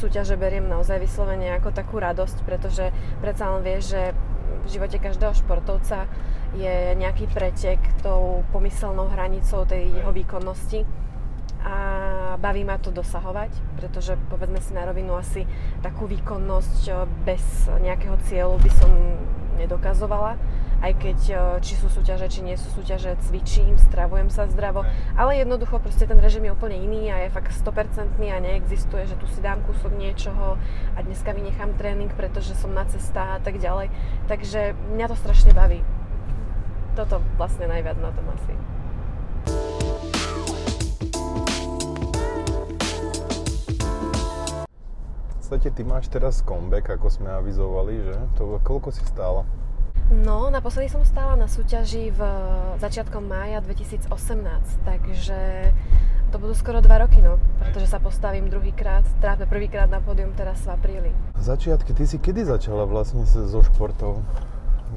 súťaže 0.00 0.40
beriem 0.40 0.64
naozaj 0.64 0.96
vyslovene 0.96 1.52
ako 1.60 1.76
takú 1.76 2.00
radosť, 2.00 2.40
pretože 2.48 2.88
predsa 3.20 3.52
len 3.52 3.60
vieš, 3.60 3.92
že 3.92 4.02
v 4.64 4.66
živote 4.72 4.96
každého 4.96 5.36
športovca 5.36 6.08
je 6.56 6.96
nejaký 6.96 7.28
pretek 7.30 7.78
tou 8.00 8.42
pomyselnou 8.50 9.12
hranicou 9.12 9.68
tej 9.68 9.92
jeho 9.92 10.10
výkonnosti. 10.10 10.88
A 11.60 11.76
baví 12.40 12.64
ma 12.64 12.80
to 12.80 12.88
dosahovať, 12.88 13.52
pretože 13.76 14.16
povedzme 14.32 14.64
si 14.64 14.72
na 14.72 14.88
rovinu 14.88 15.12
asi 15.12 15.44
takú 15.84 16.08
výkonnosť 16.08 16.82
eh, 16.88 16.96
bez 17.28 17.68
nejakého 17.68 18.16
cieľu 18.24 18.56
by 18.56 18.70
som 18.72 18.90
nedokazovala 19.60 20.40
aj 20.80 20.92
keď 20.96 21.18
e, 21.28 21.34
či 21.60 21.76
sú 21.76 21.92
súťaže, 21.92 22.26
či 22.32 22.40
nie 22.44 22.56
sú 22.56 22.68
súťaže, 22.72 23.16
cvičím, 23.24 23.76
stravujem 23.76 24.32
sa 24.32 24.48
zdravo, 24.48 24.84
ale 25.14 25.40
jednoducho 25.40 25.80
proste 25.80 26.08
ten 26.08 26.16
režim 26.16 26.44
je 26.44 26.52
úplne 26.52 26.76
iný 26.76 27.12
a 27.12 27.24
je 27.24 27.32
fakt 27.32 27.52
100% 27.52 28.16
a 28.20 28.38
neexistuje, 28.40 29.04
že 29.08 29.16
tu 29.20 29.28
si 29.28 29.44
dám 29.44 29.60
kúsok 29.68 29.92
niečoho 29.92 30.56
a 30.96 30.98
dneska 31.00 31.36
vynechám 31.36 31.76
tréning, 31.76 32.12
pretože 32.16 32.56
som 32.56 32.72
na 32.72 32.88
cesta 32.88 33.36
a 33.36 33.40
tak 33.40 33.60
ďalej. 33.60 33.92
Takže 34.28 34.76
mňa 34.96 35.06
to 35.08 35.16
strašne 35.16 35.52
baví. 35.52 35.84
Toto 36.96 37.22
vlastne 37.36 37.68
najviac 37.68 37.96
na 38.00 38.10
tom 38.10 38.26
asi. 38.34 38.52
Podstate 45.50 45.74
ty 45.74 45.82
máš 45.82 46.06
teraz 46.06 46.46
comeback, 46.46 46.94
ako 46.94 47.10
sme 47.10 47.26
avizovali, 47.26 48.06
že? 48.06 48.14
To, 48.38 48.62
koľko 48.62 48.94
si 48.94 49.02
stála? 49.02 49.42
No, 50.10 50.50
naposledy 50.50 50.90
som 50.90 51.06
stála 51.06 51.38
na 51.38 51.46
súťaži 51.46 52.10
v 52.10 52.20
začiatkom 52.82 53.30
mája 53.30 53.62
2018, 53.62 54.10
takže 54.82 55.70
to 56.34 56.36
budú 56.42 56.50
skoro 56.58 56.82
dva 56.82 57.06
roky, 57.06 57.22
no, 57.22 57.38
pretože 57.62 57.86
sa 57.86 58.02
postavím 58.02 58.50
druhýkrát, 58.50 59.06
trápe 59.22 59.46
prvýkrát 59.46 59.86
na 59.86 60.02
pódium 60.02 60.34
teraz 60.34 60.66
v 60.66 60.74
apríli. 60.74 61.10
Začiatky, 61.38 61.94
ty 61.94 62.10
si 62.10 62.18
kedy 62.18 62.42
začala 62.42 62.90
vlastne 62.90 63.22
so 63.22 63.62
športom? 63.62 64.26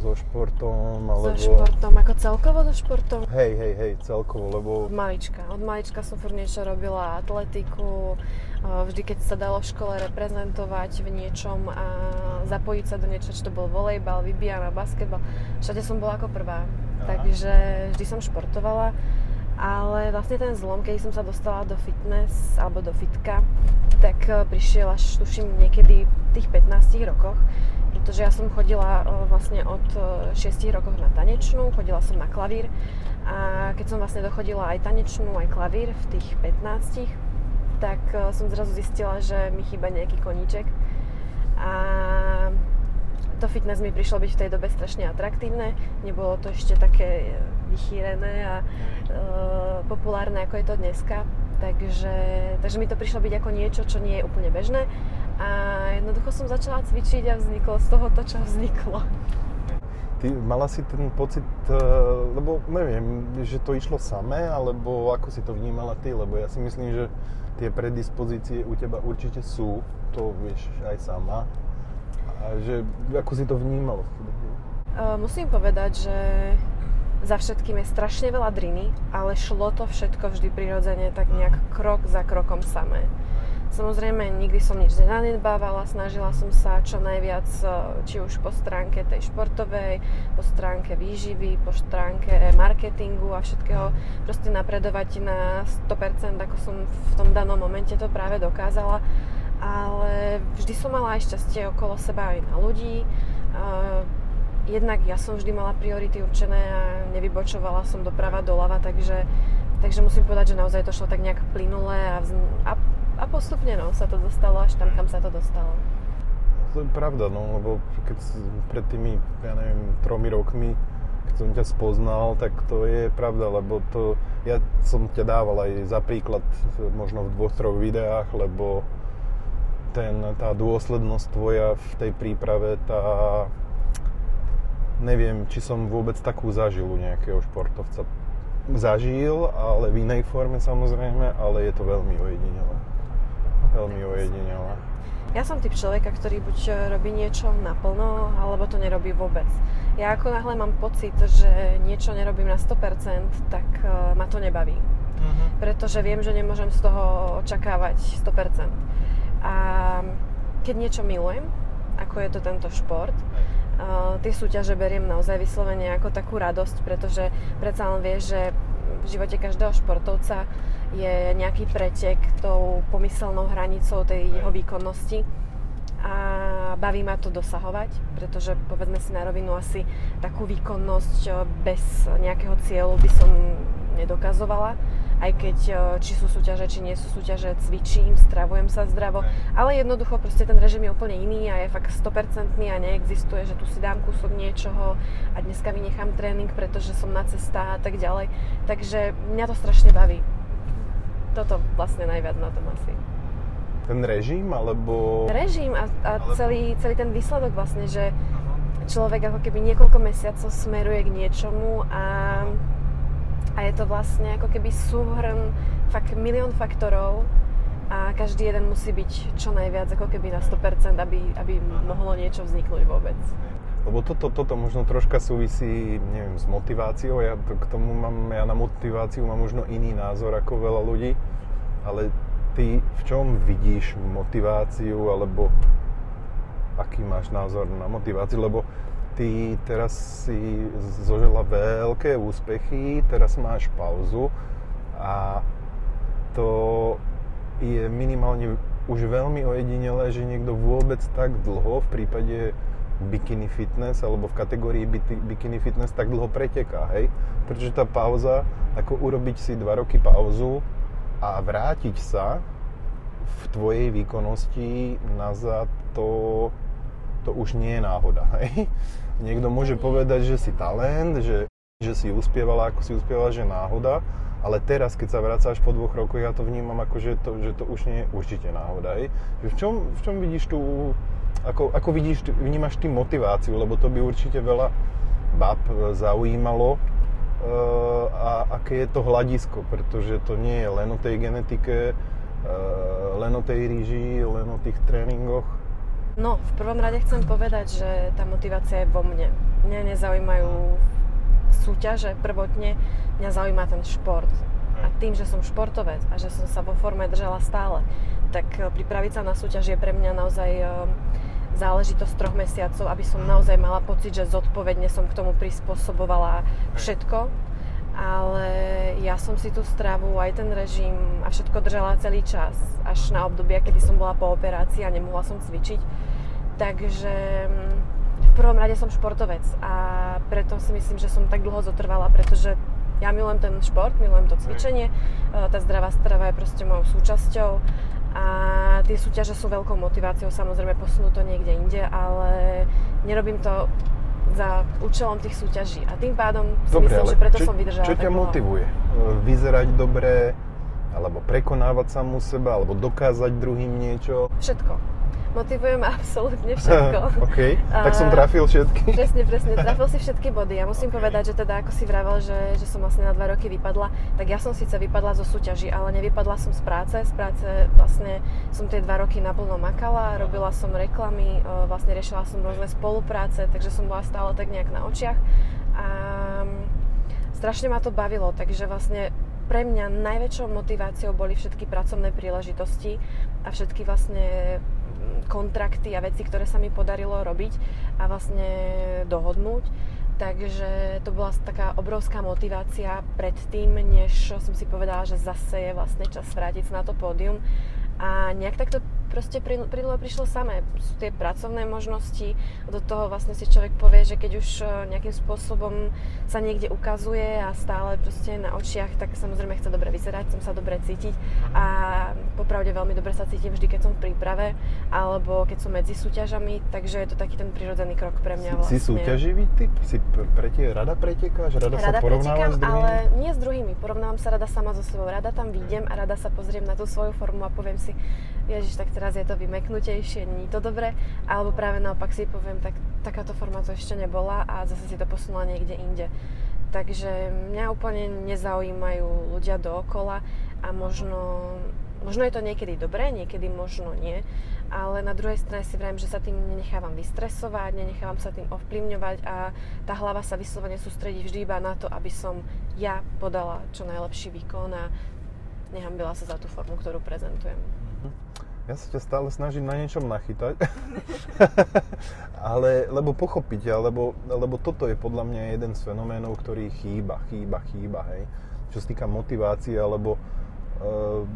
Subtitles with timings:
[0.02, 1.38] so športom, alebo...
[1.38, 3.22] So športom, ako celkovo so športom?
[3.30, 4.70] Hej, hej, hej, celkovo, lebo...
[4.90, 5.46] Od malička.
[5.54, 8.18] Od malička som furt niečo robila, atletiku,
[8.64, 11.86] vždy keď sa dalo v škole reprezentovať v niečom a
[12.48, 15.20] zapojiť sa do niečo, či to bol volejbal, vybijana, basketbal,
[15.60, 16.64] všade som bola ako prvá.
[16.64, 17.04] Aha.
[17.04, 17.54] Takže
[17.96, 18.96] vždy som športovala,
[19.60, 23.44] ale vlastne ten zlom, keď som sa dostala do fitness alebo do fitka,
[24.00, 27.38] tak eh, prišiel až tuším niekedy v tých 15 rokoch,
[27.94, 29.86] pretože ja som chodila vlastne od
[30.34, 32.68] 6 rokov na tanečnú, chodila som na klavír
[33.24, 37.23] a keď som vlastne dochodila aj tanečnú, aj klavír v tých 15,
[37.84, 38.00] tak
[38.32, 40.64] som zrazu zistila, že mi chýba nejaký koníček.
[41.60, 41.72] A
[43.44, 45.76] to fitness mi prišlo byť v tej dobe strašne atraktívne,
[46.08, 47.36] nebolo to ešte také
[47.76, 48.66] vychýrené a e,
[49.92, 51.28] populárne, ako je to dneska,
[51.60, 52.16] takže,
[52.64, 54.88] takže mi to prišlo byť ako niečo, čo nie je úplne bežné.
[55.44, 55.50] A
[56.00, 59.04] jednoducho som začala cvičiť a vzniklo z toho to, čo vzniklo.
[60.24, 61.76] Ty mala si ten pocit, e,
[62.40, 66.64] lebo neviem, že to išlo samé, alebo ako si to vnímala ty, lebo ja si
[66.64, 67.04] myslím, že
[67.64, 69.80] tie predispozície u teba určite sú,
[70.12, 71.48] to vieš aj sama.
[72.44, 72.84] A že
[73.16, 74.04] ako si to vnímala?
[75.00, 76.18] Uh, musím povedať, že
[77.24, 82.04] za všetkým je strašne veľa driny, ale šlo to všetko vždy prirodzene tak nejak krok
[82.04, 83.08] za krokom samé.
[83.74, 89.02] Samozrejme, nikdy som nič nenanedbávala, snažila som sa čo najviac, e, či už po stránke
[89.02, 89.98] tej športovej,
[90.38, 93.90] po stránke výživy, po stránke marketingu a všetkého,
[94.30, 99.02] proste napredovať na 100%, ako som v tom danom momente to práve dokázala.
[99.58, 103.02] Ale vždy som mala aj šťastie okolo seba aj na ľudí.
[103.02, 103.06] E,
[104.70, 109.26] jednak ja som vždy mala priority určené a nevybočovala som doprava, doľava, takže,
[109.82, 112.38] takže musím povedať, že naozaj to šlo tak nejak plynule a, vz,
[112.70, 112.78] a
[113.24, 115.72] a postupne no, sa to dostalo až tam, kam sa to dostalo.
[116.76, 118.20] To je pravda, no, lebo keď
[118.68, 120.76] pred tými, ja neviem, tromi rokmi,
[121.32, 125.88] keď som ťa spoznal, tak to je pravda, lebo to, ja som ťa dával aj
[125.88, 126.44] za príklad
[127.00, 128.84] možno v dvoch, troch videách, lebo
[129.96, 133.00] ten, tá dôslednosť tvoja v tej príprave, tá
[135.00, 138.04] neviem, či som vôbec takú zažil u nejakého športovca.
[138.74, 142.83] Zažil, ale v inej forme samozrejme, ale je to veľmi ojedinelé
[143.74, 144.74] veľmi ojedinelé.
[145.34, 149.50] Ja som typ človeka, ktorý buď e, robí niečo naplno, alebo to nerobí vôbec.
[149.98, 154.74] Ja ako náhle mám pocit, že niečo nerobím na 100%, tak uh, ma to nebaví.
[154.74, 155.48] Uh-huh.
[155.62, 158.74] Pretože viem, že nemôžem z toho očakávať 100%.
[159.46, 159.56] A
[160.66, 161.46] keď niečo milujem,
[162.02, 167.30] ako je to tento šport, uh, tie súťaže beriem naozaj vyslovene ako takú radosť, pretože
[167.62, 168.42] predsa len vieš, že
[169.06, 170.50] v živote každého športovca
[170.94, 175.26] je nejaký pretek tou pomyselnou hranicou tej jeho výkonnosti.
[176.04, 176.16] A
[176.76, 177.88] baví ma to dosahovať,
[178.20, 179.88] pretože povedzme si na rovinu asi
[180.20, 181.34] takú výkonnosť eh,
[181.64, 181.82] bez
[182.20, 183.32] nejakého cieľu by som
[183.96, 184.76] nedokazovala,
[185.24, 189.24] aj keď eh, či sú súťaže, či nie sú súťaže, cvičím, stravujem sa zdravo,
[189.56, 193.56] ale jednoducho proste ten režim je úplne iný a je fakt 100% a neexistuje, že
[193.56, 195.00] tu si dám kúsok niečoho
[195.34, 198.28] a dneska vynechám tréning, pretože som na cesta a tak ďalej.
[198.68, 200.20] Takže mňa to strašne baví
[201.34, 202.94] toto vlastne najviac na tom asi.
[203.84, 205.28] Ten režim, alebo...
[205.28, 206.38] Režim a, a alebo...
[206.40, 208.16] Celý, celý ten výsledok vlastne, že
[208.88, 212.06] človek ako keby niekoľko mesiacov smeruje k niečomu a,
[213.56, 215.52] a je to vlastne ako keby súhrn
[215.92, 217.28] fakt milión faktorov
[217.92, 222.48] a každý jeden musí byť čo najviac ako keby na 100%, aby, aby mohlo niečo
[222.48, 223.20] vzniknúť vôbec.
[223.84, 227.20] Lebo toto, toto možno troška súvisí, neviem, s motiváciou.
[227.20, 231.12] Ja to, k tomu mám, ja na motiváciu mám možno iný názor ako veľa ľudí,
[231.84, 232.08] ale
[232.56, 235.52] ty v čom vidíš motiváciu, alebo
[236.80, 238.64] aký máš názor na motiváciu, lebo
[239.14, 239.94] ty teraz
[240.26, 240.66] si
[241.06, 244.34] zožila veľké úspechy, teraz máš pauzu
[244.98, 245.44] a
[246.34, 246.98] to
[247.62, 248.58] je minimálne
[248.90, 252.38] už veľmi ojedinelé, že niekto vôbec tak dlho v prípade
[253.04, 254.86] bikini fitness alebo v kategórii
[255.28, 257.12] bikini fitness tak dlho preteká, hej?
[257.46, 258.48] Pretože tá pauza,
[258.80, 260.64] ako urobiť si dva roky pauzu
[261.20, 262.40] a vrátiť sa
[263.24, 266.50] v tvojej výkonnosti nazad, to,
[267.28, 268.66] to už nie je náhoda, hej?
[269.22, 271.46] Niekto môže povedať, že si talent, že,
[271.84, 274.00] že si uspievala, ako si uspievala, že náhoda,
[274.44, 277.52] ale teraz, keď sa vracáš po dvoch rokoch, ja to vnímam ako, že to, že
[277.56, 279.00] to už nie je určite náhoda.
[279.00, 279.08] Hej?
[279.44, 280.60] V, čom, v čom vidíš tú,
[281.48, 284.72] ako, ako vidíš, vnímaš ty motiváciu, lebo to by určite veľa
[285.40, 285.60] bab
[285.96, 291.96] zaujímalo, uh, a aké je to hľadisko, pretože to nie je len o tej genetike,
[291.96, 295.48] uh, len o tej ríži, len o tých tréningoch.
[296.14, 299.34] No, v prvom rade chcem povedať, že tá motivácia je vo mne.
[299.66, 300.78] Mňa nezaujímajú
[301.52, 302.80] súťaže prvotne,
[303.20, 304.32] mňa zaujíma ten šport.
[304.84, 307.86] A tým, že som športovec a že som sa vo forme držala stále,
[308.34, 310.66] tak e, pripraviť sa na súťaž je pre mňa naozaj e,
[311.56, 316.42] záležitosť troch mesiacov, aby som naozaj mala pocit, že zodpovedne som k tomu prispôsobovala
[316.76, 317.30] všetko.
[317.94, 318.48] Ale
[319.06, 323.30] ja som si tú stravu, aj ten režim a všetko držala celý čas, až na
[323.30, 325.78] obdobie, kedy som bola po operácii a nemohla som cvičiť.
[326.58, 327.14] Takže
[328.32, 329.74] v prvom rade som športovec a
[330.32, 332.56] preto si myslím, že som tak dlho zotrvala, pretože
[333.04, 334.92] ja milujem ten šport, milujem to cvičenie, e,
[335.52, 337.52] tá zdravá strava je proste mojou súčasťou
[338.14, 338.26] a
[338.86, 342.64] tie súťaže sú veľkou motiváciou, samozrejme posunú to niekde inde, ale
[343.04, 343.68] nerobím to
[344.34, 347.86] za účelom tých súťaží a tým pádom si dobre, myslím, že preto čo, som vydržala
[347.86, 348.22] Čo ťa dlho.
[348.24, 348.66] motivuje?
[348.66, 348.74] E,
[349.28, 350.14] vyzerať dobre,
[350.94, 354.30] alebo prekonávať samú seba, alebo dokázať druhým niečo?
[354.40, 354.93] Všetko
[355.34, 357.00] motivuje ma absolútne všetko.
[357.26, 358.94] OK, tak som trafil všetky.
[358.94, 360.62] Presne, presne, trafil si všetky body.
[360.62, 363.50] Ja musím povedať, že teda ako si vravel, že, že som vlastne na dva roky
[363.50, 366.96] vypadla, tak ja som síce vypadla zo súťaží, ale nevypadla som z práce.
[366.96, 367.46] Z práce
[367.76, 368.22] vlastne
[368.54, 373.74] som tie dva roky naplno makala, robila som reklamy, vlastne riešila som rôzne spolupráce, takže
[373.74, 375.18] som bola stále tak nejak na očiach.
[375.74, 375.88] A
[377.34, 379.10] strašne ma to bavilo, takže vlastne
[379.52, 382.96] pre mňa najväčšou motiváciou boli všetky pracovné príležitosti
[383.44, 384.60] a všetky vlastne
[385.26, 387.54] kontrakty a veci, ktoré sa mi podarilo robiť
[388.00, 388.50] a vlastne
[389.08, 389.66] dohodnúť.
[390.14, 395.72] Takže to bola taká obrovská motivácia pred tým, než som si povedala, že zase je
[395.74, 397.42] vlastne čas vrátiť sa na to pódium.
[397.98, 400.62] A nejak takto proste plynulo prišlo samé.
[400.80, 402.38] Sú tie pracovné možnosti,
[402.70, 405.90] do toho vlastne si človek povie, že keď už e, nejakým spôsobom
[406.30, 410.54] sa niekde ukazuje a stále proste na očiach, tak samozrejme chce dobre vyzerať, chcem sa
[410.56, 411.14] dobre cítiť
[411.54, 411.66] a
[412.40, 414.58] popravde veľmi dobre sa cítim vždy, keď som v príprave
[414.94, 418.78] alebo keď som medzi súťažami, takže je to taký ten prirodzený krok pre mňa vlastne.
[418.78, 419.74] Si súťaživý typ?
[419.86, 419.98] Si
[420.38, 421.58] pretie, rada pretekáš?
[421.58, 422.84] Rada, rada sa porovnávaš s druhými?
[422.84, 423.74] ale nie s druhými.
[423.78, 425.10] Porovnávam sa rada sama so sebou.
[425.10, 427.92] Rada tam výjdem a rada sa pozriem na tú svoju formu a poviem si,
[428.48, 430.94] ježiš, tak teraz je to vymeknutejšie, nie to dobre,
[431.26, 435.10] alebo práve naopak si poviem, tak takáto forma to ešte nebola a zase si to
[435.10, 436.08] posunula niekde inde.
[436.74, 440.26] Takže mňa úplne nezaujímajú ľudia dookola
[440.66, 441.54] a možno,
[442.02, 444.26] možno je to niekedy dobré, niekedy možno nie,
[444.74, 449.22] ale na druhej strane si vrajím, že sa tým nenechávam vystresovať, nenechávam sa tým ovplyvňovať
[449.22, 449.54] a
[449.86, 452.42] tá hlava sa vyslovene sústredí vždy iba na to, aby som
[452.74, 454.90] ja podala čo najlepší výkon a
[455.78, 457.58] nehambila sa za tú formu, ktorú prezentujem.
[458.64, 460.56] Ja sa ťa stále snažím na niečom nachytať,
[462.56, 467.60] ale, lebo pochopiť, lebo, lebo toto je podľa mňa jeden z fenoménov, ktorý chýba, chýba,
[467.76, 468.24] chýba, hej.
[468.72, 470.16] Čo sa týka motivácie, alebo
[470.80, 471.28] uh,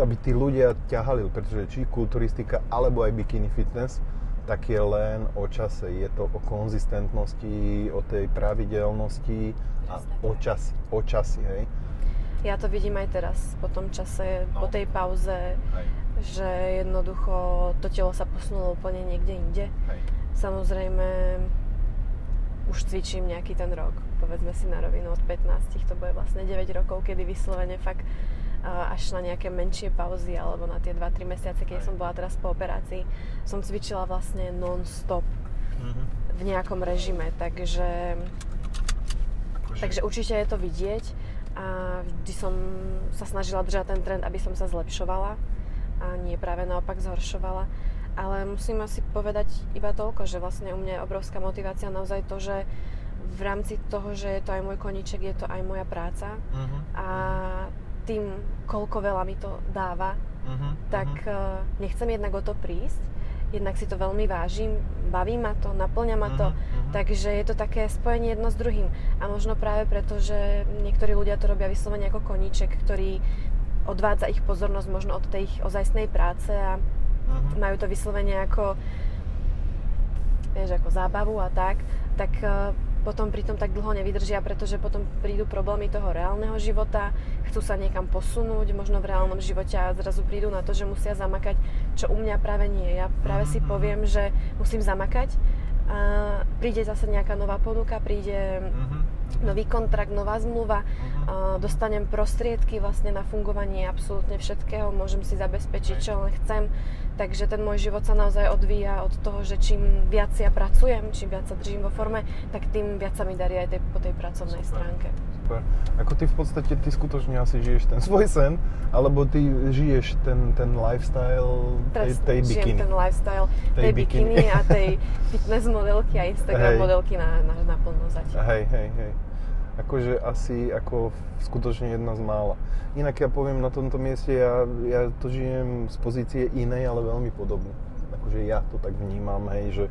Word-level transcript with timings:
aby 0.00 0.16
tí 0.24 0.32
ľudia 0.32 0.72
ťahali, 0.88 1.28
pretože 1.28 1.68
či 1.68 1.84
kulturistika, 1.84 2.64
alebo 2.72 3.04
aj 3.04 3.12
bikini 3.12 3.52
fitness, 3.52 4.00
tak 4.48 4.72
je 4.72 4.80
len 4.80 5.28
o 5.36 5.44
čase. 5.52 5.84
Je 5.84 6.08
to 6.16 6.32
o 6.32 6.40
konzistentnosti, 6.48 7.92
o 7.92 8.00
tej 8.08 8.32
pravidelnosti 8.32 9.52
a 9.92 10.00
o, 10.24 10.32
čas, 10.40 10.72
o 10.88 11.04
časi, 11.04 11.44
hej. 11.44 11.68
Ja 12.40 12.56
to 12.56 12.72
vidím 12.72 12.96
aj 12.96 13.20
teraz, 13.20 13.38
po 13.60 13.68
tom 13.68 13.92
čase, 13.92 14.48
no. 14.48 14.64
po 14.64 14.72
tej 14.72 14.88
pauze. 14.88 15.60
Hej 15.76 16.02
že 16.22 16.46
jednoducho 16.82 17.74
to 17.82 17.90
telo 17.90 18.14
sa 18.14 18.24
posunulo 18.24 18.78
úplne 18.78 19.02
niekde 19.02 19.34
inde. 19.34 19.66
Hej. 19.90 20.00
Samozrejme, 20.38 21.06
už 22.70 22.78
cvičím 22.88 23.26
nejaký 23.26 23.58
ten 23.58 23.74
rok, 23.74 23.92
povedzme 24.22 24.54
si 24.54 24.70
na 24.70 24.78
rovinu 24.78 25.12
od 25.12 25.22
15, 25.26 25.82
to 25.84 25.94
bude 25.98 26.14
vlastne 26.14 26.46
9 26.46 26.62
rokov, 26.78 27.02
kedy 27.04 27.26
vyslovene 27.26 27.76
fakt 27.82 28.06
až 28.62 29.18
na 29.18 29.20
nejaké 29.26 29.50
menšie 29.50 29.90
pauzy 29.90 30.38
alebo 30.38 30.70
na 30.70 30.78
tie 30.78 30.94
2-3 30.94 31.26
mesiace, 31.26 31.66
keď 31.66 31.82
Aj. 31.82 31.86
som 31.90 31.98
bola 31.98 32.14
teraz 32.14 32.38
po 32.38 32.54
operácii, 32.54 33.02
som 33.42 33.58
cvičila 33.58 34.06
vlastne 34.06 34.54
non-stop 34.54 35.26
mm-hmm. 35.26 36.06
v 36.38 36.42
nejakom 36.46 36.78
režime, 36.86 37.34
takže 37.42 38.14
akože... 39.58 39.82
takže 39.82 40.00
určite 40.06 40.38
je 40.38 40.46
to 40.46 40.56
vidieť 40.62 41.04
a 41.58 41.66
vždy 42.06 42.32
som 42.32 42.54
sa 43.10 43.26
snažila 43.26 43.66
držať 43.66 43.98
ten 43.98 44.00
trend, 44.06 44.22
aby 44.22 44.38
som 44.38 44.54
sa 44.54 44.70
zlepšovala 44.70 45.34
a 46.02 46.18
nie 46.18 46.34
práve 46.34 46.66
naopak 46.66 46.98
zhoršovala. 46.98 47.70
Ale 48.12 48.44
musím 48.44 48.84
asi 48.84 49.00
povedať 49.14 49.48
iba 49.72 49.94
toľko, 49.96 50.28
že 50.28 50.42
vlastne 50.42 50.74
u 50.74 50.78
mňa 50.82 51.00
je 51.00 51.04
obrovská 51.06 51.40
motivácia 51.40 51.88
naozaj 51.88 52.28
to, 52.28 52.36
že 52.36 52.68
v 53.32 53.40
rámci 53.40 53.80
toho, 53.88 54.12
že 54.12 54.28
je 54.28 54.42
to 54.44 54.52
aj 54.52 54.60
môj 54.60 54.76
koniček, 54.76 55.24
je 55.24 55.36
to 55.38 55.46
aj 55.48 55.62
moja 55.64 55.88
práca 55.88 56.36
uh-huh. 56.36 56.80
a 56.92 57.08
tým, 58.04 58.28
koľko 58.68 58.98
veľa 59.00 59.22
mi 59.24 59.38
to 59.38 59.62
dáva, 59.70 60.18
uh-huh, 60.18 60.74
tak 60.92 61.08
uh-huh. 61.24 61.64
nechcem 61.80 62.10
jednak 62.10 62.34
o 62.34 62.42
to 62.44 62.52
prísť. 62.52 63.00
Jednak 63.52 63.76
si 63.76 63.84
to 63.84 64.00
veľmi 64.00 64.24
vážim, 64.24 64.80
baví 65.12 65.36
ma 65.36 65.52
to, 65.60 65.76
naplňa 65.76 66.16
ma 66.16 66.32
to, 66.40 66.48
uh-huh, 66.56 66.88
takže 66.88 67.28
je 67.36 67.44
to 67.44 67.54
také 67.56 67.84
spojenie 67.84 68.32
jedno 68.32 68.48
s 68.48 68.56
druhým. 68.56 68.88
A 69.20 69.28
možno 69.28 69.60
práve 69.60 69.84
preto, 69.84 70.16
že 70.16 70.64
niektorí 70.80 71.12
ľudia 71.12 71.36
to 71.36 71.52
robia 71.52 71.68
vyslovene 71.68 72.08
ako 72.08 72.24
koníček, 72.24 72.80
ktorý 72.80 73.20
odvádza 73.86 74.30
ich 74.30 74.42
pozornosť 74.44 74.88
možno 74.88 75.18
od 75.18 75.24
tej 75.30 75.50
ich 75.50 75.56
ozajstnej 75.62 76.06
práce 76.06 76.50
a 76.52 76.78
uh-huh. 76.78 77.58
majú 77.58 77.76
to 77.78 77.90
vyslovene 77.90 78.46
ako 78.46 78.78
vieš, 80.52 80.76
ako 80.76 80.88
zábavu 80.92 81.40
a 81.40 81.48
tak, 81.48 81.80
tak 82.20 82.32
uh, 82.44 82.76
potom 83.02 83.34
pri 83.34 83.42
tom 83.42 83.58
tak 83.58 83.74
dlho 83.74 83.98
nevydržia, 83.98 84.38
pretože 84.44 84.78
potom 84.78 85.02
prídu 85.24 85.42
problémy 85.42 85.90
toho 85.90 86.14
reálneho 86.14 86.54
života, 86.62 87.10
chcú 87.50 87.58
sa 87.58 87.74
niekam 87.74 88.06
posunúť, 88.06 88.70
možno 88.76 89.02
v 89.02 89.10
reálnom 89.10 89.42
živote 89.42 89.74
a 89.74 89.96
zrazu 89.96 90.22
prídu 90.22 90.54
na 90.54 90.62
to, 90.62 90.70
že 90.70 90.86
musia 90.86 91.18
zamakať, 91.18 91.58
čo 91.98 92.06
u 92.06 92.16
mňa 92.20 92.38
práve 92.38 92.70
nie. 92.70 92.94
Ja 92.94 93.10
práve 93.26 93.50
si 93.50 93.58
mhm, 93.58 93.66
mhm. 93.66 93.70
poviem, 93.70 94.00
že 94.06 94.30
musím 94.56 94.80
zamakať, 94.84 95.34
a 95.82 95.98
príde 96.62 96.86
zase 96.86 97.10
nejaká 97.10 97.34
nová 97.34 97.58
ponuka, 97.58 97.98
príde 97.98 98.62
uh-huh. 98.62 99.02
Nový 99.40 99.64
kontrakt, 99.64 100.12
nová 100.12 100.36
zmluva, 100.36 100.84
dostanem 101.62 102.04
prostriedky 102.04 102.76
vlastne 102.82 103.16
na 103.16 103.24
fungovanie 103.24 103.88
absolútne 103.88 104.36
všetkého, 104.36 104.92
môžem 104.92 105.24
si 105.24 105.40
zabezpečiť, 105.40 105.96
čo 105.96 106.20
len 106.20 106.34
chcem 106.42 106.68
Takže 107.12 107.44
ten 107.44 107.60
môj 107.60 107.76
život 107.76 108.08
sa 108.08 108.16
naozaj 108.16 108.48
odvíja 108.48 109.04
od 109.04 109.12
toho, 109.20 109.44
že 109.44 109.60
čím 109.60 110.08
viac 110.08 110.32
ja 110.40 110.48
pracujem, 110.48 111.12
čím 111.12 111.28
viac 111.28 111.44
sa 111.44 111.60
držím 111.60 111.84
vo 111.84 111.92
forme, 111.92 112.24
tak 112.56 112.72
tým 112.72 112.96
viac 112.96 113.12
sa 113.12 113.28
mi 113.28 113.36
darí 113.36 113.60
aj 113.60 113.76
tej, 113.76 113.80
po 113.92 114.00
tej 114.00 114.16
pracovnej 114.16 114.64
Super. 114.64 114.72
stránke. 114.80 115.08
Super. 115.42 115.60
Ako 115.98 116.12
ty 116.14 116.24
v 116.30 116.34
podstate, 116.38 116.72
ty 116.78 116.88
skutočne 116.94 117.34
asi 117.42 117.58
žiješ 117.58 117.90
ten 117.90 117.98
svoj 117.98 118.30
sen, 118.30 118.62
alebo 118.94 119.26
ty 119.26 119.42
žiješ 119.74 120.22
ten, 120.22 120.54
ten 120.54 120.78
lifestyle 120.78 121.82
tej, 121.90 122.14
tej 122.22 122.38
bikiny? 122.46 122.78
ten 122.78 122.92
lifestyle 122.94 123.46
tej, 123.74 123.82
tej 123.82 123.92
bikiny. 123.92 124.30
bikiny 124.38 124.46
a 124.54 124.58
tej 124.78 124.86
fitness 125.34 125.66
modelky 125.66 126.14
a 126.22 126.24
Instagram 126.30 126.72
hej. 126.72 126.78
modelky 126.78 127.14
na, 127.18 127.42
na, 127.42 127.54
na 127.66 127.76
plnú 127.82 128.06
zatiaľ. 128.06 128.38
Hej, 128.46 128.62
hej, 128.70 128.88
hej 128.94 129.12
akože 129.72 130.20
asi 130.20 130.68
ako 130.68 131.16
skutočne 131.40 131.96
jedna 131.96 132.12
z 132.12 132.20
mála. 132.20 132.60
Inak 132.92 133.24
ja 133.24 133.28
poviem 133.32 133.64
na 133.64 133.72
tomto 133.72 133.96
mieste, 133.96 134.36
ja, 134.36 134.68
ja 134.84 135.08
to 135.24 135.32
žijem 135.32 135.88
z 135.88 135.96
pozície 135.96 136.42
inej, 136.52 136.92
ale 136.92 137.08
veľmi 137.08 137.32
podobne. 137.32 137.72
Akože 138.20 138.44
ja 138.44 138.60
to 138.68 138.76
tak 138.76 138.92
vnímam, 139.00 139.48
hej, 139.56 139.66
že 139.72 139.84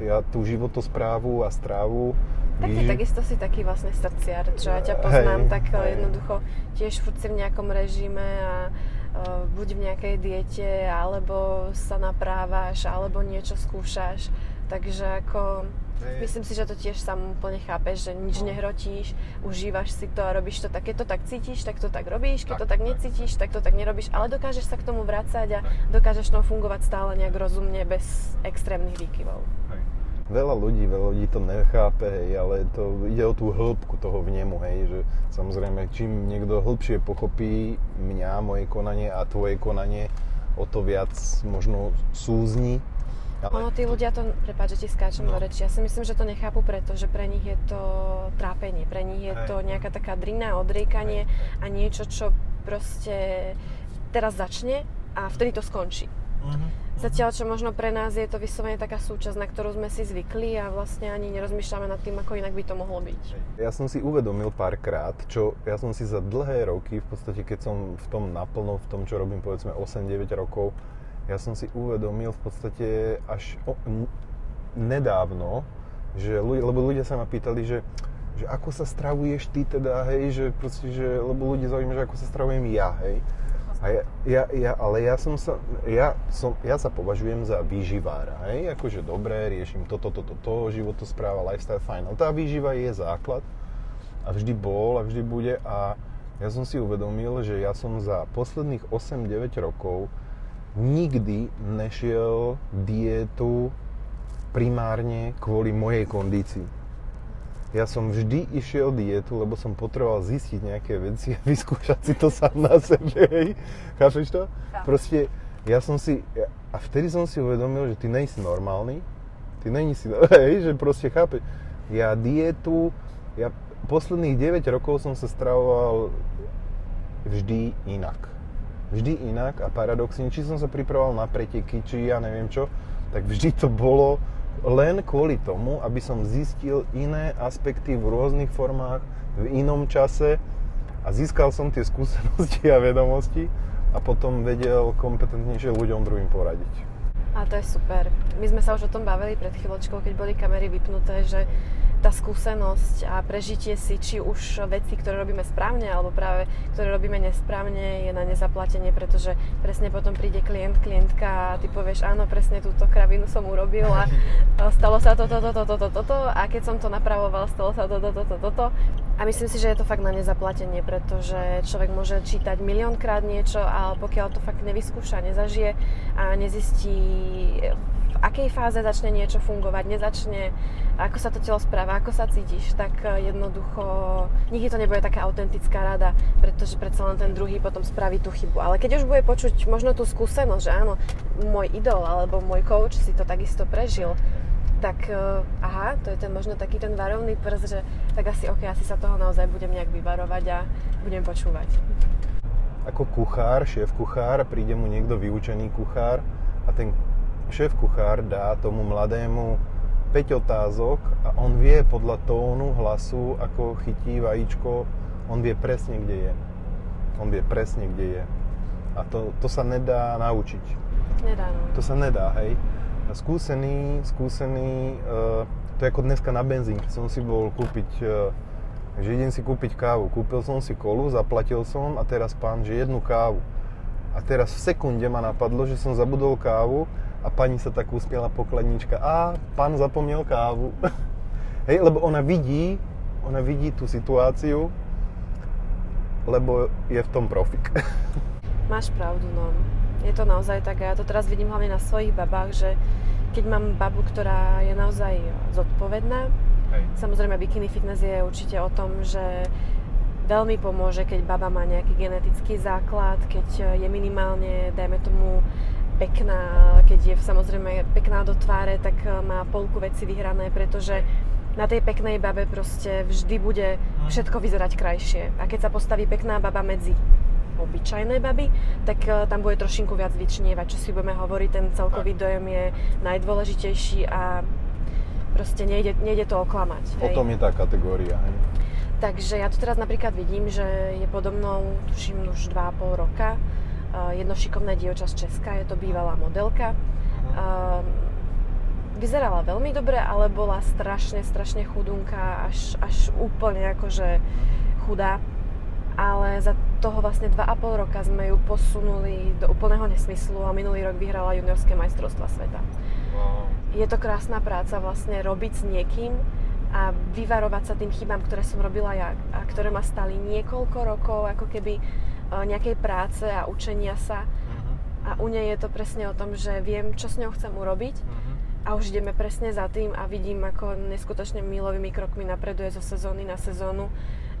ja 0.00 0.24
tú 0.32 0.42
životosprávu 0.42 1.44
a 1.44 1.52
strávu 1.52 2.16
tak 2.62 2.70
ty 2.70 2.82
takisto 2.86 3.20
si 3.26 3.34
taký 3.34 3.60
vlastne 3.66 3.90
srdciar, 3.90 4.46
čo 4.54 4.70
ja 4.70 4.80
ťa 4.80 4.96
poznám, 5.02 5.46
hej, 5.46 5.50
tak 5.50 5.64
eh, 5.68 5.74
hej. 5.74 5.88
jednoducho 5.98 6.34
tiež 6.78 6.94
furt 7.02 7.18
si 7.18 7.26
v 7.26 7.38
nejakom 7.42 7.68
režime 7.68 8.22
a 8.22 8.54
uh, 8.70 9.44
buď 9.52 9.68
v 9.74 9.80
nejakej 9.90 10.14
diete, 10.22 10.70
alebo 10.86 11.68
sa 11.74 11.98
naprávaš, 11.98 12.86
alebo 12.86 13.20
niečo 13.20 13.58
skúšaš. 13.58 14.30
Takže 14.70 15.26
ako 15.26 15.66
Myslím 16.20 16.42
si, 16.42 16.58
že 16.58 16.66
to 16.66 16.74
tiež 16.74 16.98
sám 16.98 17.38
úplne 17.38 17.62
chápeš, 17.62 18.10
že 18.10 18.12
nič 18.14 18.42
no. 18.42 18.50
nehrotíš, 18.50 19.14
užívaš 19.46 19.94
si 19.94 20.10
to 20.10 20.22
a 20.26 20.34
robíš 20.34 20.66
to 20.66 20.68
tak, 20.68 20.82
keď 20.82 20.94
to 20.98 21.06
tak 21.06 21.20
cítiš, 21.30 21.62
tak 21.62 21.78
to 21.78 21.88
tak 21.94 22.10
robíš, 22.10 22.42
keď 22.42 22.58
tak, 22.58 22.62
to 22.62 22.66
tak, 22.66 22.80
tak 22.82 22.88
necítiš, 22.90 23.32
tak 23.38 23.48
to 23.54 23.60
tak 23.62 23.74
nerobíš, 23.78 24.10
ale 24.10 24.26
dokážeš 24.26 24.66
sa 24.66 24.74
k 24.74 24.82
tomu 24.82 25.06
vrácať 25.06 25.62
a 25.62 25.64
dokážeš 25.94 26.34
tomu 26.34 26.42
fungovať 26.42 26.82
stále 26.82 27.14
nejak 27.14 27.38
rozumne, 27.38 27.86
bez 27.86 28.34
extrémnych 28.42 28.98
výkyvov. 28.98 29.46
Veľa 30.30 30.54
ľudí, 30.54 30.84
veľa 30.86 31.06
ľudí 31.14 31.26
to 31.30 31.40
nechápe, 31.42 32.06
hej, 32.06 32.38
ale 32.38 32.66
to 32.76 32.94
ide 33.10 33.24
o 33.26 33.34
tú 33.34 33.50
hĺbku 33.50 33.98
toho 33.98 34.22
vnemu, 34.22 34.56
hej, 34.62 34.78
že 34.86 34.98
samozrejme, 35.34 35.90
čím 35.90 36.30
niekto 36.30 36.62
hĺbšie 36.62 37.02
pochopí 37.02 37.80
mňa, 37.98 38.38
moje 38.44 38.64
konanie 38.70 39.10
a 39.10 39.26
tvoje 39.26 39.58
konanie, 39.58 40.06
o 40.54 40.68
to 40.68 40.84
viac 40.84 41.10
možno 41.42 41.90
súzni 42.14 42.78
ale... 43.42 43.58
Ono, 43.58 43.74
tí 43.74 43.82
ľudia 43.82 44.14
to, 44.14 44.22
prepáč, 44.46 44.78
že 44.78 44.86
ti 44.86 44.88
skáčem 44.94 45.26
no. 45.26 45.34
do 45.34 45.42
reči, 45.42 45.66
ja 45.66 45.70
si 45.70 45.82
myslím, 45.82 46.06
že 46.06 46.14
to 46.14 46.22
nechápu 46.22 46.62
preto, 46.62 46.94
že 46.94 47.10
pre 47.10 47.26
nich 47.26 47.42
je 47.42 47.58
to 47.66 47.82
trápenie, 48.38 48.86
pre 48.86 49.02
nich 49.02 49.26
je 49.26 49.34
Hej. 49.34 49.46
to 49.50 49.54
nejaká 49.66 49.90
taká 49.90 50.14
drina, 50.14 50.54
odriekanie 50.54 51.26
a 51.58 51.66
niečo, 51.66 52.06
čo 52.06 52.30
proste 52.62 53.50
teraz 54.14 54.38
začne 54.38 54.86
a 55.18 55.26
vtedy 55.26 55.58
to 55.58 55.62
skončí. 55.62 56.06
Uh-huh. 56.46 56.70
Zatiaľ, 57.02 57.34
čo 57.34 57.42
možno 57.50 57.74
pre 57.74 57.90
nás 57.90 58.14
je 58.14 58.30
to 58.30 58.38
vyslovene 58.38 58.78
taká 58.78 59.02
súčasť, 59.02 59.34
na 59.34 59.50
ktorú 59.50 59.74
sme 59.74 59.90
si 59.90 60.06
zvykli 60.06 60.54
a 60.54 60.70
vlastne 60.70 61.10
ani 61.10 61.34
nerozmýšľame 61.34 61.90
nad 61.90 61.98
tým, 61.98 62.14
ako 62.22 62.38
inak 62.38 62.54
by 62.54 62.62
to 62.62 62.78
mohlo 62.78 63.02
byť. 63.02 63.58
Ja 63.58 63.74
som 63.74 63.90
si 63.90 63.98
uvedomil 63.98 64.54
párkrát, 64.54 65.18
čo 65.26 65.58
ja 65.66 65.74
som 65.82 65.90
si 65.90 66.06
za 66.06 66.22
dlhé 66.22 66.70
roky, 66.70 67.02
v 67.02 67.06
podstate 67.10 67.42
keď 67.42 67.58
som 67.58 67.98
v 67.98 68.06
tom 68.06 68.30
naplno, 68.30 68.78
v 68.78 68.86
tom, 68.86 69.02
čo 69.02 69.18
robím 69.18 69.42
povedzme 69.42 69.74
8-9 69.74 70.30
rokov, 70.38 70.70
ja 71.26 71.42
som 71.42 71.58
si 71.58 71.66
uvedomil 71.74 72.30
v 72.38 72.40
podstate 72.46 72.88
až 73.26 73.58
o, 73.66 73.74
n- 73.82 74.06
nedávno, 74.78 75.66
že 76.14 76.38
ľudia, 76.38 76.62
lebo 76.70 76.86
ľudia 76.86 77.02
sa 77.02 77.18
ma 77.18 77.26
pýtali, 77.26 77.66
že, 77.66 77.82
že 78.38 78.46
ako 78.46 78.70
sa 78.70 78.86
stravuješ 78.86 79.50
ty 79.50 79.66
teda, 79.66 80.06
hej, 80.06 80.22
že 80.38 80.44
proste, 80.54 80.94
že, 80.94 81.18
lebo 81.18 81.50
ľudia 81.50 81.66
zaujíma, 81.66 81.98
že 81.98 82.04
ako 82.06 82.14
sa 82.14 82.30
stravujem 82.30 82.62
ja, 82.70 82.94
hej. 83.02 83.18
A 83.82 83.90
ja, 83.90 84.02
ja, 84.22 84.42
ja, 84.54 84.72
ale 84.78 85.02
ja 85.02 85.18
som 85.18 85.34
sa, 85.34 85.58
ja, 85.90 86.14
som, 86.30 86.54
ja 86.62 86.78
sa 86.78 86.86
považujem 86.86 87.42
za 87.42 87.66
výživára, 87.66 88.38
hej, 88.46 88.70
akože 88.78 89.02
dobré, 89.02 89.50
riešim 89.50 89.90
toto, 89.90 90.14
toto, 90.14 90.38
toto, 90.38 90.70
životospráva, 90.70 91.50
lifestyle, 91.50 91.82
fajn, 91.82 92.06
ale 92.06 92.14
tá 92.14 92.30
výživa 92.30 92.78
je 92.78 92.94
základ 92.94 93.42
a 94.22 94.30
vždy 94.30 94.54
bol 94.54 95.02
a 95.02 95.06
vždy 95.06 95.22
bude. 95.26 95.58
A 95.66 95.98
ja 96.38 96.48
som 96.50 96.62
si 96.62 96.78
uvedomil, 96.78 97.42
že 97.42 97.58
ja 97.58 97.74
som 97.74 97.98
za 97.98 98.30
posledných 98.30 98.86
8-9 98.94 99.50
rokov 99.58 100.06
nikdy 100.78 101.50
nešiel 101.58 102.54
dietu 102.86 103.74
primárne 104.54 105.34
kvôli 105.42 105.74
mojej 105.74 106.06
kondícii. 106.06 106.81
Ja 107.72 107.88
som 107.88 108.12
vždy 108.12 108.52
išiel 108.52 108.92
dietu, 108.92 109.40
lebo 109.40 109.56
som 109.56 109.72
potreboval 109.72 110.20
zistiť 110.20 110.60
nejaké 110.60 111.00
veci 111.00 111.32
a 111.36 111.40
vyskúšať 111.48 112.00
si 112.04 112.14
to 112.16 112.28
sám 112.28 112.52
na 112.56 112.76
sebe, 112.78 113.24
hej. 113.32 113.56
Chápeš 113.96 114.28
to? 114.28 114.42
Ja. 114.72 114.84
Proste, 114.84 115.18
ja 115.64 115.80
som 115.80 115.96
si, 115.96 116.20
a 116.68 116.76
vtedy 116.76 117.08
som 117.08 117.24
si 117.24 117.40
uvedomil, 117.40 117.96
že 117.96 118.04
ty 118.04 118.06
nejsi 118.12 118.44
normálny, 118.44 119.00
ty 119.64 119.72
nejsi 119.72 120.04
si, 120.04 120.06
hej, 120.36 120.68
že 120.68 120.70
proste 120.76 121.08
chápeš. 121.08 121.40
Ja 121.88 122.12
dietu, 122.12 122.92
ja 123.40 123.48
posledných 123.88 124.62
9 124.62 124.74
rokov 124.74 125.02
som 125.02 125.16
sa 125.16 125.26
stravoval 125.26 126.12
vždy 127.24 127.72
inak 127.88 128.32
vždy 128.92 129.32
inak 129.32 129.64
a 129.64 129.72
paradoxne, 129.72 130.28
či 130.28 130.44
som 130.44 130.60
sa 130.60 130.68
pripravoval 130.68 131.16
na 131.16 131.24
preteky, 131.24 131.80
či 131.88 132.12
ja 132.12 132.20
neviem 132.20 132.46
čo, 132.52 132.68
tak 133.10 133.24
vždy 133.24 133.56
to 133.56 133.72
bolo 133.72 134.20
len 134.60 135.00
kvôli 135.02 135.40
tomu, 135.40 135.80
aby 135.80 135.98
som 135.98 136.22
zistil 136.22 136.84
iné 136.92 137.32
aspekty 137.40 137.96
v 137.96 138.04
rôznych 138.04 138.52
formách, 138.52 139.02
v 139.40 139.48
inom 139.64 139.88
čase 139.88 140.36
a 141.02 141.08
získal 141.10 141.50
som 141.50 141.72
tie 141.72 141.82
skúsenosti 141.90 142.68
a 142.68 142.78
vedomosti 142.78 143.48
a 143.92 143.98
potom 144.00 144.44
vedel 144.44 144.92
kompetentnejšie 144.96 145.72
ľuďom 145.72 146.04
druhým 146.04 146.28
poradiť. 146.32 146.92
A 147.32 147.48
to 147.48 147.56
je 147.56 147.64
super. 147.64 148.12
My 148.40 148.46
sme 148.48 148.60
sa 148.60 148.76
už 148.76 148.88
o 148.88 148.92
tom 148.92 149.08
bavili 149.08 149.40
pred 149.40 149.56
chvíľočkou, 149.56 150.04
keď 150.04 150.12
boli 150.16 150.32
kamery 150.36 150.68
vypnuté, 150.68 151.24
že 151.24 151.48
tá 152.02 152.10
skúsenosť 152.10 153.06
a 153.06 153.22
prežitie 153.22 153.78
si 153.78 153.94
či 153.96 154.18
už 154.18 154.66
veci, 154.66 154.98
ktoré 154.98 155.22
robíme 155.22 155.46
správne, 155.46 155.86
alebo 155.86 156.10
práve 156.10 156.50
ktoré 156.74 156.90
robíme 156.90 157.22
nesprávne, 157.22 158.04
je 158.04 158.12
na 158.12 158.26
nezaplatenie, 158.26 158.90
pretože 158.90 159.38
presne 159.62 159.86
potom 159.86 160.10
príde 160.10 160.42
klient, 160.42 160.82
klientka 160.82 161.54
a 161.54 161.58
ty 161.62 161.70
povieš, 161.70 162.02
áno, 162.02 162.26
presne 162.26 162.58
túto 162.58 162.90
kravinu 162.90 163.30
som 163.30 163.46
urobil 163.46 163.86
a 163.86 164.10
stalo 164.74 164.98
sa 164.98 165.14
toto, 165.14 165.38
toto, 165.38 165.62
toto, 165.62 165.88
toto 165.94 166.16
a 166.26 166.42
keď 166.50 166.62
som 166.66 166.76
to 166.82 166.90
napravoval, 166.90 167.46
stalo 167.46 167.70
sa 167.70 167.86
toto, 167.86 168.10
toto, 168.10 168.34
toto. 168.36 168.64
A 169.20 169.28
myslím 169.28 169.46
si, 169.46 169.62
že 169.62 169.70
je 169.70 169.78
to 169.78 169.86
fakt 169.86 170.02
na 170.02 170.10
nezaplatenie, 170.10 170.82
pretože 170.82 171.62
človek 171.68 171.94
môže 171.94 172.18
čítať 172.26 172.58
miliónkrát 172.58 173.22
niečo, 173.22 173.62
ale 173.62 173.94
pokiaľ 174.02 174.34
to 174.34 174.40
fakt 174.42 174.64
nevyskúša, 174.66 175.22
nezažije 175.22 175.78
a 176.18 176.34
nezistí 176.34 176.98
akej 178.22 178.48
fáze 178.54 178.78
začne 178.78 179.10
niečo 179.10 179.42
fungovať, 179.42 179.84
nezačne, 179.90 180.54
ako 180.94 181.18
sa 181.18 181.34
to 181.34 181.42
telo 181.42 181.58
správa, 181.58 181.98
ako 181.98 182.14
sa 182.14 182.30
cítiš, 182.30 182.78
tak 182.78 182.94
eh, 183.02 183.28
jednoducho 183.34 183.82
nikdy 184.54 184.70
to 184.70 184.78
nebude 184.78 185.02
taká 185.02 185.26
autentická 185.26 185.82
rada, 185.82 186.14
pretože 186.38 186.78
predsa 186.78 187.10
len 187.10 187.18
ten 187.18 187.34
druhý 187.34 187.58
potom 187.58 187.82
spraví 187.82 188.22
tú 188.22 188.30
chybu. 188.30 188.62
Ale 188.62 188.78
keď 188.78 189.02
už 189.02 189.04
bude 189.10 189.26
počuť 189.26 189.66
možno 189.66 189.92
tú 189.92 190.06
skúsenosť, 190.06 190.62
že 190.62 190.72
áno, 190.72 190.94
môj 191.42 191.74
idol 191.74 192.06
alebo 192.06 192.38
môj 192.38 192.62
coach 192.62 192.94
si 192.94 193.10
to 193.10 193.26
takisto 193.26 193.66
prežil, 193.66 194.14
tak 194.82 195.06
uh, 195.14 195.46
aha, 195.62 195.94
to 196.02 196.10
je 196.10 196.18
ten 196.18 196.34
možno 196.34 196.58
taký 196.58 196.82
ten 196.82 196.98
varovný 196.98 197.38
prst, 197.38 197.64
že 197.70 197.78
tak 198.18 198.26
asi 198.34 198.50
ok, 198.50 198.66
asi 198.66 198.82
sa 198.82 198.98
toho 198.98 199.14
naozaj 199.14 199.46
budem 199.46 199.70
nejak 199.70 199.94
vyvarovať 199.94 200.44
a 200.50 200.58
budem 201.06 201.22
počúvať. 201.22 201.70
Ako 202.90 203.06
kuchár, 203.14 203.62
šéf 203.62 203.94
kuchár, 203.94 204.42
príde 204.42 204.74
mu 204.74 204.90
niekto 204.90 205.14
vyučený 205.14 205.70
kuchár 205.70 206.18
a 206.66 206.70
ten 206.74 206.90
šéf 207.52 207.76
kuchár 207.76 208.24
dá 208.24 208.56
tomu 208.56 208.80
mladému 208.80 209.60
5 210.16 210.40
otázok 210.40 211.00
a 211.24 211.36
on 211.36 211.60
vie 211.60 211.84
podľa 211.84 212.16
tónu 212.24 212.72
hlasu, 212.80 213.36
ako 213.36 213.76
chytí 213.84 214.24
vajíčko, 214.24 214.88
on 215.28 215.44
vie 215.44 215.52
presne, 215.52 216.00
kde 216.00 216.16
je. 216.28 216.32
On 217.20 217.28
vie 217.28 217.44
presne, 217.44 217.92
kde 217.92 218.20
je. 218.20 218.22
A 218.96 219.04
to, 219.04 219.36
to 219.40 219.52
sa 219.52 219.64
nedá 219.64 220.16
naučiť. 220.16 220.64
Nedá, 221.24 221.48
no. 221.52 221.76
To 221.76 221.80
sa 221.84 221.92
nedá, 221.92 222.32
hej. 222.40 222.56
A 223.08 223.12
skúsený, 223.12 224.00
skúsený, 224.04 224.96
uh, 225.04 225.44
to 225.76 225.84
je 225.84 225.92
ako 225.92 226.08
dneska 226.08 226.32
na 226.32 226.40
benzín, 226.44 226.80
keď 226.80 226.92
som 226.92 227.06
si 227.12 227.20
bol 227.20 227.52
kúpiť, 227.52 227.90
uh, 228.04 228.32
že 229.00 229.12
idem 229.12 229.28
si 229.28 229.44
kúpiť 229.44 229.76
kávu. 229.76 230.08
Kúpil 230.12 230.40
som 230.40 230.60
si 230.60 230.72
kolu, 230.72 231.12
zaplatil 231.12 231.64
som 231.68 232.00
a 232.00 232.04
teraz 232.04 232.32
pán, 232.32 232.64
že 232.64 232.80
jednu 232.80 233.00
kávu. 233.00 233.40
A 234.12 234.20
teraz 234.20 234.52
v 234.52 234.72
sekunde 234.72 235.04
ma 235.08 235.24
napadlo, 235.24 235.64
že 235.64 235.80
som 235.80 235.96
zabudol 235.96 236.36
kávu 236.36 236.84
a 237.22 237.28
pani 237.30 237.56
sa 237.62 237.70
tak 237.70 237.90
usmiela 237.94 238.26
pokladnička. 238.28 238.98
A 238.98 239.38
pán 239.54 239.78
zapomniel 239.78 240.26
kávu. 240.26 240.74
Hej, 241.70 241.78
lebo 241.86 242.02
ona 242.02 242.18
vidí, 242.20 242.76
ona 243.22 243.38
vidí 243.38 243.70
tú 243.70 243.86
situáciu, 243.86 244.74
lebo 246.26 246.66
je 246.90 246.98
v 246.98 247.10
tom 247.14 247.30
profik. 247.30 247.70
Máš 248.72 248.90
pravdu, 248.98 249.26
no. 249.30 249.54
Je 250.02 250.10
to 250.10 250.26
naozaj 250.26 250.66
tak 250.66 250.82
a 250.82 250.92
ja 250.92 250.94
to 250.98 251.06
teraz 251.06 251.30
vidím 251.30 251.54
hlavne 251.54 251.70
na 251.70 251.78
svojich 251.78 252.10
babách, 252.10 252.50
že 252.50 252.70
keď 253.32 253.44
mám 253.46 253.78
babu, 253.78 254.02
ktorá 254.02 254.60
je 254.66 254.74
naozaj 254.74 255.14
zodpovedná, 255.54 256.26
Hej. 256.74 256.82
samozrejme 256.98 257.38
bikini 257.38 257.70
fitness 257.70 258.02
je 258.02 258.18
určite 258.26 258.58
o 258.58 258.66
tom, 258.66 259.06
že 259.06 259.46
veľmi 260.26 260.58
pomôže, 260.58 261.06
keď 261.06 261.22
baba 261.22 261.46
má 261.46 261.62
nejaký 261.62 261.94
genetický 261.94 262.58
základ, 262.58 263.18
keď 263.30 263.78
je 263.78 263.88
minimálne, 263.88 264.74
dajme 264.74 264.98
tomu, 265.02 265.42
pekná, 265.98 266.40
keď 266.88 267.00
je 267.12 267.14
samozrejme 267.20 267.84
pekná 267.92 268.24
do 268.24 268.32
tváre, 268.36 268.78
tak 268.80 268.96
má 269.24 269.44
polku 269.48 269.80
veci 269.80 270.08
vyhrané, 270.08 270.48
pretože 270.48 271.04
na 271.52 271.68
tej 271.68 271.84
peknej 271.84 272.16
babe 272.16 272.48
proste 272.48 273.04
vždy 273.04 273.36
bude 273.36 273.68
hm. 273.76 274.08
všetko 274.08 274.36
vyzerať 274.40 274.72
krajšie. 274.76 275.22
A 275.36 275.44
keď 275.44 275.68
sa 275.68 275.70
postaví 275.70 276.08
pekná 276.08 276.40
baba 276.40 276.64
medzi 276.64 276.96
obyčajné 277.60 278.18
baby, 278.18 278.50
tak 278.88 279.04
uh, 279.06 279.28
tam 279.28 279.44
bude 279.44 279.60
trošinku 279.60 279.94
viac 279.94 280.10
vyčnievať, 280.16 280.66
čo 280.74 280.78
si 280.80 280.88
budeme 280.90 281.14
hovoriť, 281.14 281.50
ten 281.52 281.66
celkový 281.76 282.16
dojem 282.16 282.42
je 282.48 282.64
najdôležitejší 283.06 284.08
a 284.08 284.42
proste 285.36 285.68
nejde, 285.68 285.94
nejde 286.02 286.26
to 286.26 286.42
oklamať. 286.42 286.98
Hej. 286.98 287.14
O 287.14 287.22
tom 287.22 287.30
je 287.30 287.38
tá 287.38 287.54
kategória. 287.54 288.18
Hej. 288.18 288.34
Takže 289.02 289.34
ja 289.42 289.50
tu 289.50 289.58
teraz 289.58 289.74
napríklad 289.78 290.14
vidím, 290.14 290.46
že 290.46 290.64
je 290.94 291.06
podo 291.10 291.34
mnou, 291.34 291.74
tuším, 291.90 292.30
už 292.30 292.54
2,5 292.54 293.02
roka, 293.02 293.34
jedno 294.16 294.34
šikovné 294.34 294.76
dievča 294.76 295.06
z 295.08 295.26
Česka, 295.26 295.62
je 295.62 295.68
to 295.68 295.76
bývalá 295.76 296.16
modelka. 296.16 296.72
Vyzerala 298.96 299.42
veľmi 299.42 299.72
dobre, 299.74 299.98
ale 299.98 300.28
bola 300.30 300.62
strašne, 300.62 301.24
strašne 301.26 301.64
chudunká, 301.66 302.46
až, 302.46 302.76
až 302.78 303.10
úplne 303.18 303.72
akože 303.74 304.20
chudá. 304.86 305.18
Ale 305.92 306.40
za 306.40 306.56
toho 306.80 307.04
vlastne 307.04 307.28
2,5 307.28 307.82
roka 307.84 308.00
sme 308.00 308.32
ju 308.32 308.40
posunuli 308.48 309.36
do 309.36 309.52
úplného 309.52 309.84
nesmyslu 309.92 310.40
a 310.40 310.56
minulý 310.56 310.88
rok 310.88 310.96
vyhrala 310.96 311.36
juniorské 311.36 311.76
majstrovstva 311.76 312.32
sveta. 312.32 312.60
Je 313.76 313.84
to 313.84 314.00
krásna 314.00 314.40
práca 314.40 314.80
vlastne 314.80 315.20
robiť 315.20 315.52
s 315.52 315.62
niekým 315.68 316.16
a 316.72 316.96
vyvarovať 317.12 317.62
sa 317.68 317.74
tým 317.76 317.92
chybám, 317.92 318.24
ktoré 318.24 318.40
som 318.40 318.64
robila 318.64 318.96
ja 318.96 319.12
a 319.36 319.44
ktoré 319.44 319.68
ma 319.68 319.84
stali 319.84 320.16
niekoľko 320.16 320.78
rokov 320.80 321.28
ako 321.28 321.44
keby 321.52 321.76
nejakej 322.48 322.80
práce 322.80 323.28
a 323.28 323.44
učenia 323.44 323.94
sa. 324.00 324.24
Uh-huh. 324.24 324.74
A 325.02 325.10
u 325.20 325.28
nej 325.28 325.52
je 325.52 325.58
to 325.60 325.68
presne 325.68 326.08
o 326.08 326.16
tom, 326.16 326.32
že 326.32 326.64
viem, 326.64 326.96
čo 326.96 327.12
s 327.12 327.20
ňou 327.20 327.34
chcem 327.36 327.52
urobiť 327.52 327.96
uh-huh 328.00 328.32
a 328.62 328.78
už 328.78 328.94
ideme 328.94 329.10
presne 329.10 329.50
za 329.50 329.66
tým 329.66 329.90
a 329.90 330.06
vidím, 330.06 330.46
ako 330.46 330.78
neskutočne 330.86 331.42
milovými 331.42 331.90
krokmi 331.90 332.22
napreduje 332.22 332.70
zo 332.70 332.82
sezóny 332.82 333.26
na 333.26 333.34
sezónu 333.34 333.90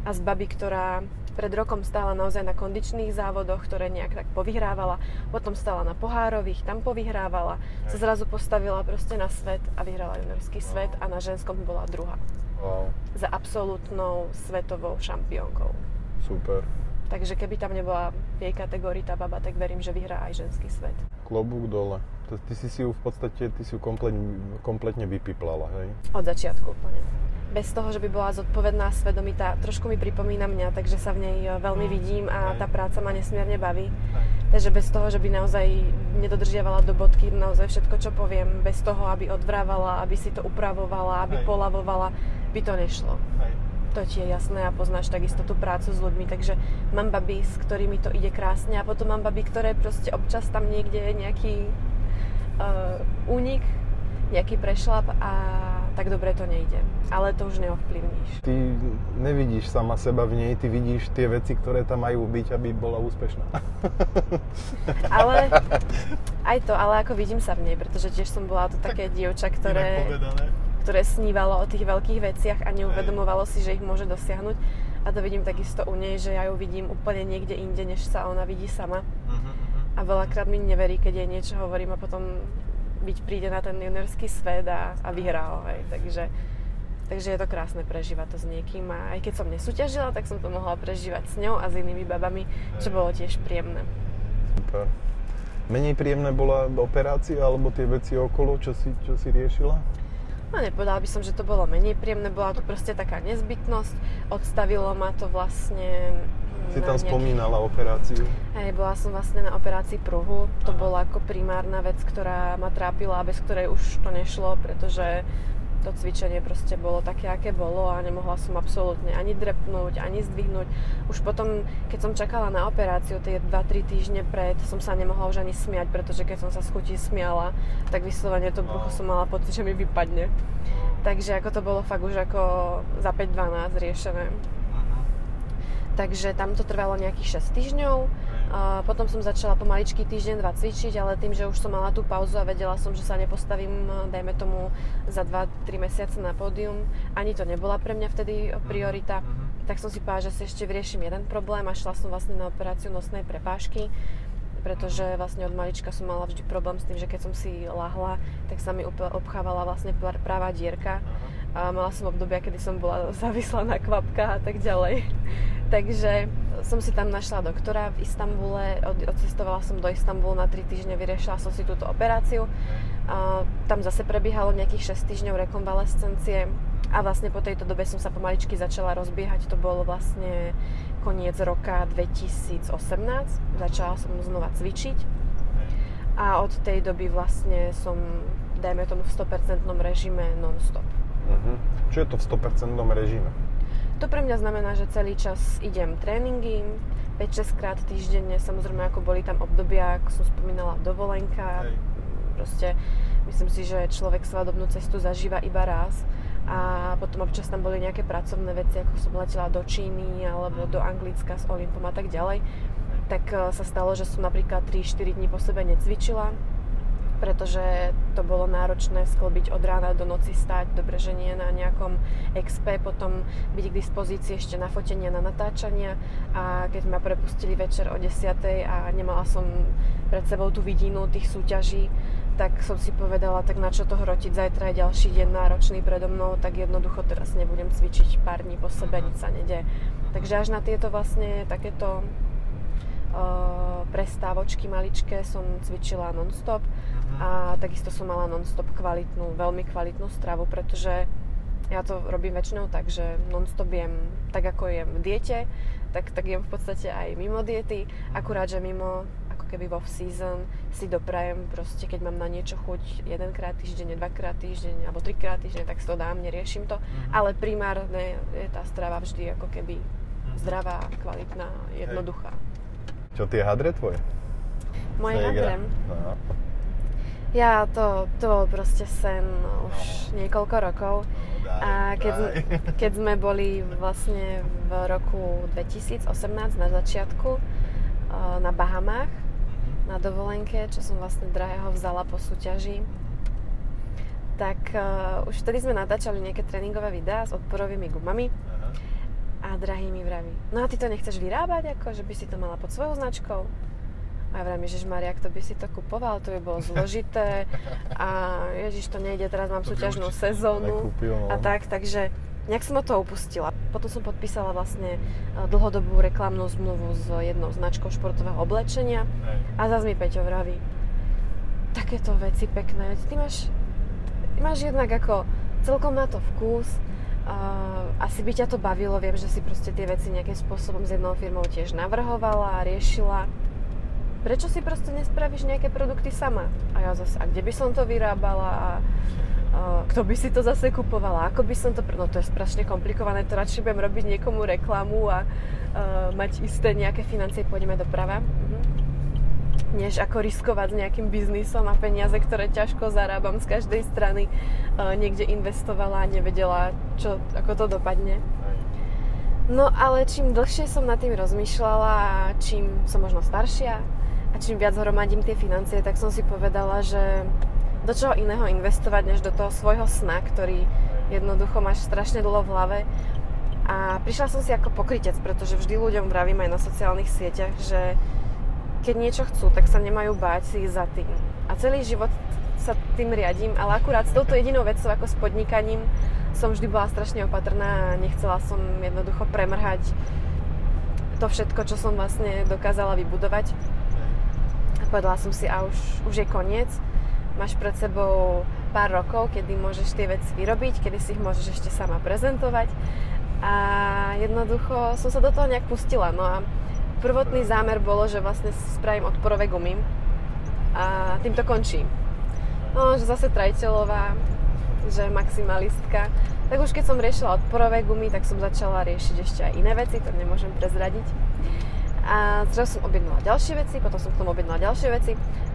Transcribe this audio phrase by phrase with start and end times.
[0.06, 1.02] a z baby, ktorá
[1.34, 5.00] pred rokom stála naozaj na kondičných závodoch, ktoré nejak tak povyhrávala,
[5.34, 7.56] potom stála na pohárových, tam povyhrávala,
[7.88, 10.68] sa zrazu postavila proste na svet a vyhrala juniorský wow.
[10.70, 12.20] svet a na ženskom bola druhá.
[12.62, 12.94] Wow.
[13.16, 15.72] Za absolútnou svetovou šampiónkou.
[16.22, 16.62] Super.
[17.12, 18.08] Takže keby tam nebola
[18.40, 20.96] v jej kategórii tá baba, tak verím, že vyhrá aj ženský svet.
[21.28, 22.00] Klobúk dole
[22.38, 25.88] ty si si ju v podstate, ty si ju kompletne, kompletne vypiplala, hej?
[26.16, 27.00] Od začiatku úplne.
[27.52, 31.38] Bez toho, že by bola zodpovedná, svedomitá, trošku mi pripomína mňa, takže sa v nej
[31.44, 31.92] e, veľmi mm.
[31.92, 32.64] vidím a hej.
[32.64, 33.92] tá práca ma nesmierne baví.
[34.48, 35.68] Takže bez toho, že by naozaj
[36.24, 41.28] nedodržiavala do bodky naozaj všetko, čo poviem, bez toho, aby odvrávala, aby si to upravovala,
[41.28, 42.08] aby polavovala,
[42.56, 43.20] by to nešlo.
[43.44, 43.61] Hej
[43.92, 46.56] to ti je jasné a poznáš takisto tú prácu s ľuďmi, takže
[46.96, 50.66] mám baby, s ktorými to ide krásne a potom mám baby, ktoré proste občas tam
[50.72, 51.54] niekde je nejaký
[52.56, 53.60] uh, únik,
[54.32, 55.32] nejaký prešlap a
[55.92, 56.80] tak dobre to nejde.
[57.12, 58.40] Ale to už neovplyvníš.
[58.40, 58.54] Ty
[59.20, 62.96] nevidíš sama seba v nej, ty vidíš tie veci, ktoré tam majú byť, aby bola
[63.04, 63.44] úspešná.
[65.20, 65.52] ale
[66.48, 69.52] aj to, ale ako vidím sa v nej, pretože tiež som bola to také dievča,
[69.52, 70.16] ktoré,
[70.82, 74.58] ktoré snívalo o tých veľkých veciach a neuvedomovalo si, že ich môže dosiahnuť.
[75.02, 78.26] A to vidím takisto u nej, že ja ju vidím úplne niekde inde, než sa
[78.26, 79.06] ona vidí sama.
[79.30, 82.40] Uh-huh a veľakrát mi neverí, keď jej niečo hovorím a potom
[83.02, 85.84] byť príde na ten juniorský svet a, a vyhrá ho, hej.
[85.90, 86.24] Takže,
[87.10, 90.40] takže je to krásne prežívať to s niekým a aj keď som nesúťažila, tak som
[90.40, 92.48] to mohla prežívať s ňou a s inými babami,
[92.80, 93.84] čo bolo tiež príjemné.
[94.56, 94.88] Super.
[95.68, 99.76] Menej príjemné bola operácia alebo tie veci okolo, čo si, čo si riešila?
[100.52, 103.96] No nepovedala by som, že to bolo menej príjemné, bola to proste taká nezbytnosť.
[104.28, 106.20] Odstavilo ma to vlastne
[106.72, 107.08] Si tam nejaký...
[107.08, 108.24] spomínala operáciu.
[108.56, 110.48] Hej, bola som vlastne na operácii pruhu.
[110.68, 110.78] To Aha.
[110.78, 115.24] bola ako primárna vec, ktorá ma trápila a bez ktorej už to nešlo, pretože
[115.82, 120.66] to cvičenie proste bolo také, aké bolo a nemohla som absolútne ani drepnúť, ani zdvihnúť.
[121.10, 125.42] Už potom, keď som čakala na operáciu tie 2-3 týždne pred, som sa nemohla už
[125.42, 127.50] ani smiať, pretože keď som sa z chutí smiala,
[127.90, 130.30] tak vyslovene to brucho som mala pocit, že mi vypadne.
[131.02, 132.42] Takže ako to bolo fakt už ako
[133.02, 134.30] za 5-12 riešené.
[135.92, 137.96] Takže tam to trvalo nejakých 6 týždňov.
[138.52, 142.04] A potom som začala pomaličky týždeň, dva cvičiť, ale tým, že už som mala tú
[142.04, 144.68] pauzu a vedela som, že sa nepostavím, dajme tomu,
[145.08, 145.48] za 2-3
[145.80, 146.84] mesiace na pódium,
[147.16, 149.64] ani to nebola pre mňa vtedy priorita, uh-huh.
[149.64, 152.52] tak som si povedala, že si ešte vyrieším jeden problém a šla som vlastne na
[152.52, 153.88] operáciu nosnej prepážky
[154.62, 158.22] pretože vlastne od malička som mala vždy problém s tým, že keď som si lahla,
[158.46, 161.02] tak sa mi obchávala vlastne pravá dierka
[161.52, 165.04] a mala som obdobia, kedy som bola závislá na kvapkách a tak ďalej.
[165.72, 166.28] Takže
[166.68, 171.00] som si tam našla doktora v Istambule, od, odcestovala som do Istanbulu na 3 týždne,
[171.00, 172.44] vyriešila som si túto operáciu.
[173.08, 176.44] A tam zase prebiehalo nejakých 6 týždňov rekonvalescencie
[176.92, 179.48] A vlastne po tejto dobe som sa pomaličky začala rozbiehať.
[179.48, 180.52] To bolo vlastne
[181.08, 182.68] koniec roka 2018.
[183.56, 184.98] Začala som znova cvičiť.
[186.20, 187.96] A od tej doby vlastne som,
[188.60, 190.84] dajme tomu, v 100% režime non-stop.
[191.32, 191.56] Uh-huh.
[191.88, 193.32] Čo je to v 100% režime?
[194.02, 196.66] To pre mňa znamená, že celý čas idem tréningy,
[197.22, 201.62] 5-6 krát týždenne, samozrejme ako boli tam obdobia, ako som spomínala, dovolenka.
[201.62, 201.78] Hej.
[202.34, 202.68] Proste
[203.30, 206.02] myslím si, že človek svadobnú cestu zažíva iba raz
[206.50, 210.82] a potom občas tam boli nejaké pracovné veci, ako som letela do Číny alebo do
[210.82, 212.42] Anglicka s Olympom a tak ďalej,
[213.06, 216.34] tak e, sa stalo, že som napríklad 3-4 dní po sebe necvičila,
[217.22, 221.94] pretože to bolo náročné sklbiť od rána do noci stať, dobre, že nie na nejakom
[222.34, 223.22] XP, potom
[223.54, 225.94] byť k dispozícii ešte na fotenia, na natáčania.
[226.34, 228.10] A keď ma prepustili večer o 10
[228.66, 229.46] a nemala som
[230.10, 231.86] pred sebou tú vidinu tých súťaží,
[232.34, 236.10] tak som si povedala, tak na čo to hrotiť, zajtra je ďalší deň náročný predo
[236.10, 239.62] mnou, tak jednoducho teraz nebudem cvičiť pár dní po sebe, nič sa nedie.
[240.10, 242.02] Takže až na tieto vlastne takéto
[243.12, 246.64] uh, prestávočky maličké som cvičila non-stop
[247.18, 251.04] a takisto som mala non-stop kvalitnú, veľmi kvalitnú stravu, pretože
[251.72, 253.92] ja to robím väčšinou tak, že non-stop jem
[254.30, 255.38] tak, ako jem v diete,
[255.92, 259.08] tak, tak jem v podstate aj mimo diety, akurát, že mimo
[259.52, 264.88] keby vo season si doprajem proste, keď mám na niečo chuť jedenkrát týždenne, dvakrát týždeň
[264.88, 266.80] alebo trikrát týždeň, tak si to dám, neriešim to.
[266.80, 267.12] Mm-hmm.
[267.12, 270.40] Ale primárne je tá strava vždy ako keby mm-hmm.
[270.40, 272.32] zdravá, kvalitná, jednoduchá.
[272.32, 273.20] Hej.
[273.20, 274.00] Čo tie hadre tvoje?
[274.96, 275.60] Moje hadre?
[275.60, 276.16] No.
[277.32, 279.24] Ja, to, to bol proste sen
[279.72, 280.94] už niekoľko rokov.
[281.48, 282.44] A keď,
[282.80, 286.08] keď sme boli vlastne v roku 2018
[286.60, 287.40] na začiatku
[288.44, 289.08] na Bahamách,
[289.88, 292.84] na dovolenke, čo som vlastne drahého vzala po súťaži.
[294.36, 298.28] Tak uh, už vtedy sme natáčali nejaké tréningové videá s odporovými gumami.
[298.28, 298.68] Aha.
[299.42, 302.38] A drahý mi vraví, no a ty to nechceš vyrábať, ako, že by si to
[302.38, 303.42] mala pod svojou značkou?
[304.32, 307.44] A ja vravím, Ježiš Maria, to by si to kupoval, to by bolo zložité
[307.92, 311.28] a Ježiš, to nejde, teraz mám to súťažnú sezónu nekúpil, no.
[311.28, 312.08] a tak, takže
[312.48, 313.54] nejak som od toho upustila.
[313.70, 315.00] Potom som podpísala vlastne e,
[315.46, 319.38] dlhodobú reklamnú zmluvu s jednou značkou športového oblečenia Hej.
[319.56, 320.56] a zase mi Peťo vraví,
[321.72, 323.48] takéto veci pekné, ty máš,
[324.36, 325.24] ty máš jednak ako
[325.62, 326.68] celkom na to vkus,
[327.24, 330.92] uh, asi by ťa to bavilo, viem, že si proste tie veci nejakým spôsobom s
[330.92, 333.30] jednou firmou tiež navrhovala a riešila.
[334.22, 336.46] Prečo si proste nespravíš nejaké produkty sama?
[336.78, 338.50] A ja zase, a kde by som to vyrábala?
[338.50, 338.68] A
[339.90, 341.84] kto by si to zase kupoval, ako by som to...
[341.98, 346.72] No to je strašne komplikované, to radšej budem robiť niekomu reklamu a uh, mať isté
[346.72, 348.24] nejaké financie, pôjdeme doprava.
[348.24, 348.60] Mhm.
[349.72, 354.28] Než ako riskovať s nejakým biznisom a peniaze, ktoré ťažko zarábam z každej strany,
[354.78, 358.22] uh, niekde investovala a nevedela, čo, ako to dopadne.
[359.52, 363.82] No ale čím dlhšie som nad tým rozmýšľala a čím som možno staršia
[364.32, 367.24] a čím viac hromadím tie financie, tak som si povedala, že
[367.84, 370.64] do čoho iného investovať, než do toho svojho sna, ktorý
[371.12, 372.78] jednoducho máš strašne dlho v hlave.
[373.68, 377.94] A prišla som si ako pokrytec, pretože vždy ľuďom vravím aj na sociálnych sieťach, že
[378.82, 381.06] keď niečo chcú, tak sa nemajú báť si ísť za tým.
[381.46, 382.10] A celý život
[382.58, 385.82] sa tým riadím, ale akurát s touto jedinou vecou ako s podnikaním
[386.32, 389.82] som vždy bola strašne opatrná a nechcela som jednoducho premrhať
[391.20, 393.54] to všetko, čo som vlastne dokázala vybudovať.
[394.92, 396.68] Povedala som si, a už, už je koniec
[397.36, 401.70] máš pred sebou pár rokov, kedy môžeš tie veci vyrobiť, kedy si ich môžeš ešte
[401.72, 402.68] sama prezentovať.
[403.42, 403.54] A
[404.22, 406.14] jednoducho som sa do toho nejak pustila.
[406.14, 406.36] No a
[407.02, 409.74] prvotný zámer bolo, že vlastne spravím odporové gumy
[410.72, 411.82] a tým to končí.
[412.72, 414.16] No, že zase trajteľová,
[414.88, 416.08] že maximalistka.
[416.48, 420.00] Tak už keď som riešila odporové gumy, tak som začala riešiť ešte aj iné veci,
[420.00, 421.04] to nemôžem prezradiť.
[422.02, 425.12] A zrazu som objednala ďalšie veci, potom som k tomu objednala ďalšie veci.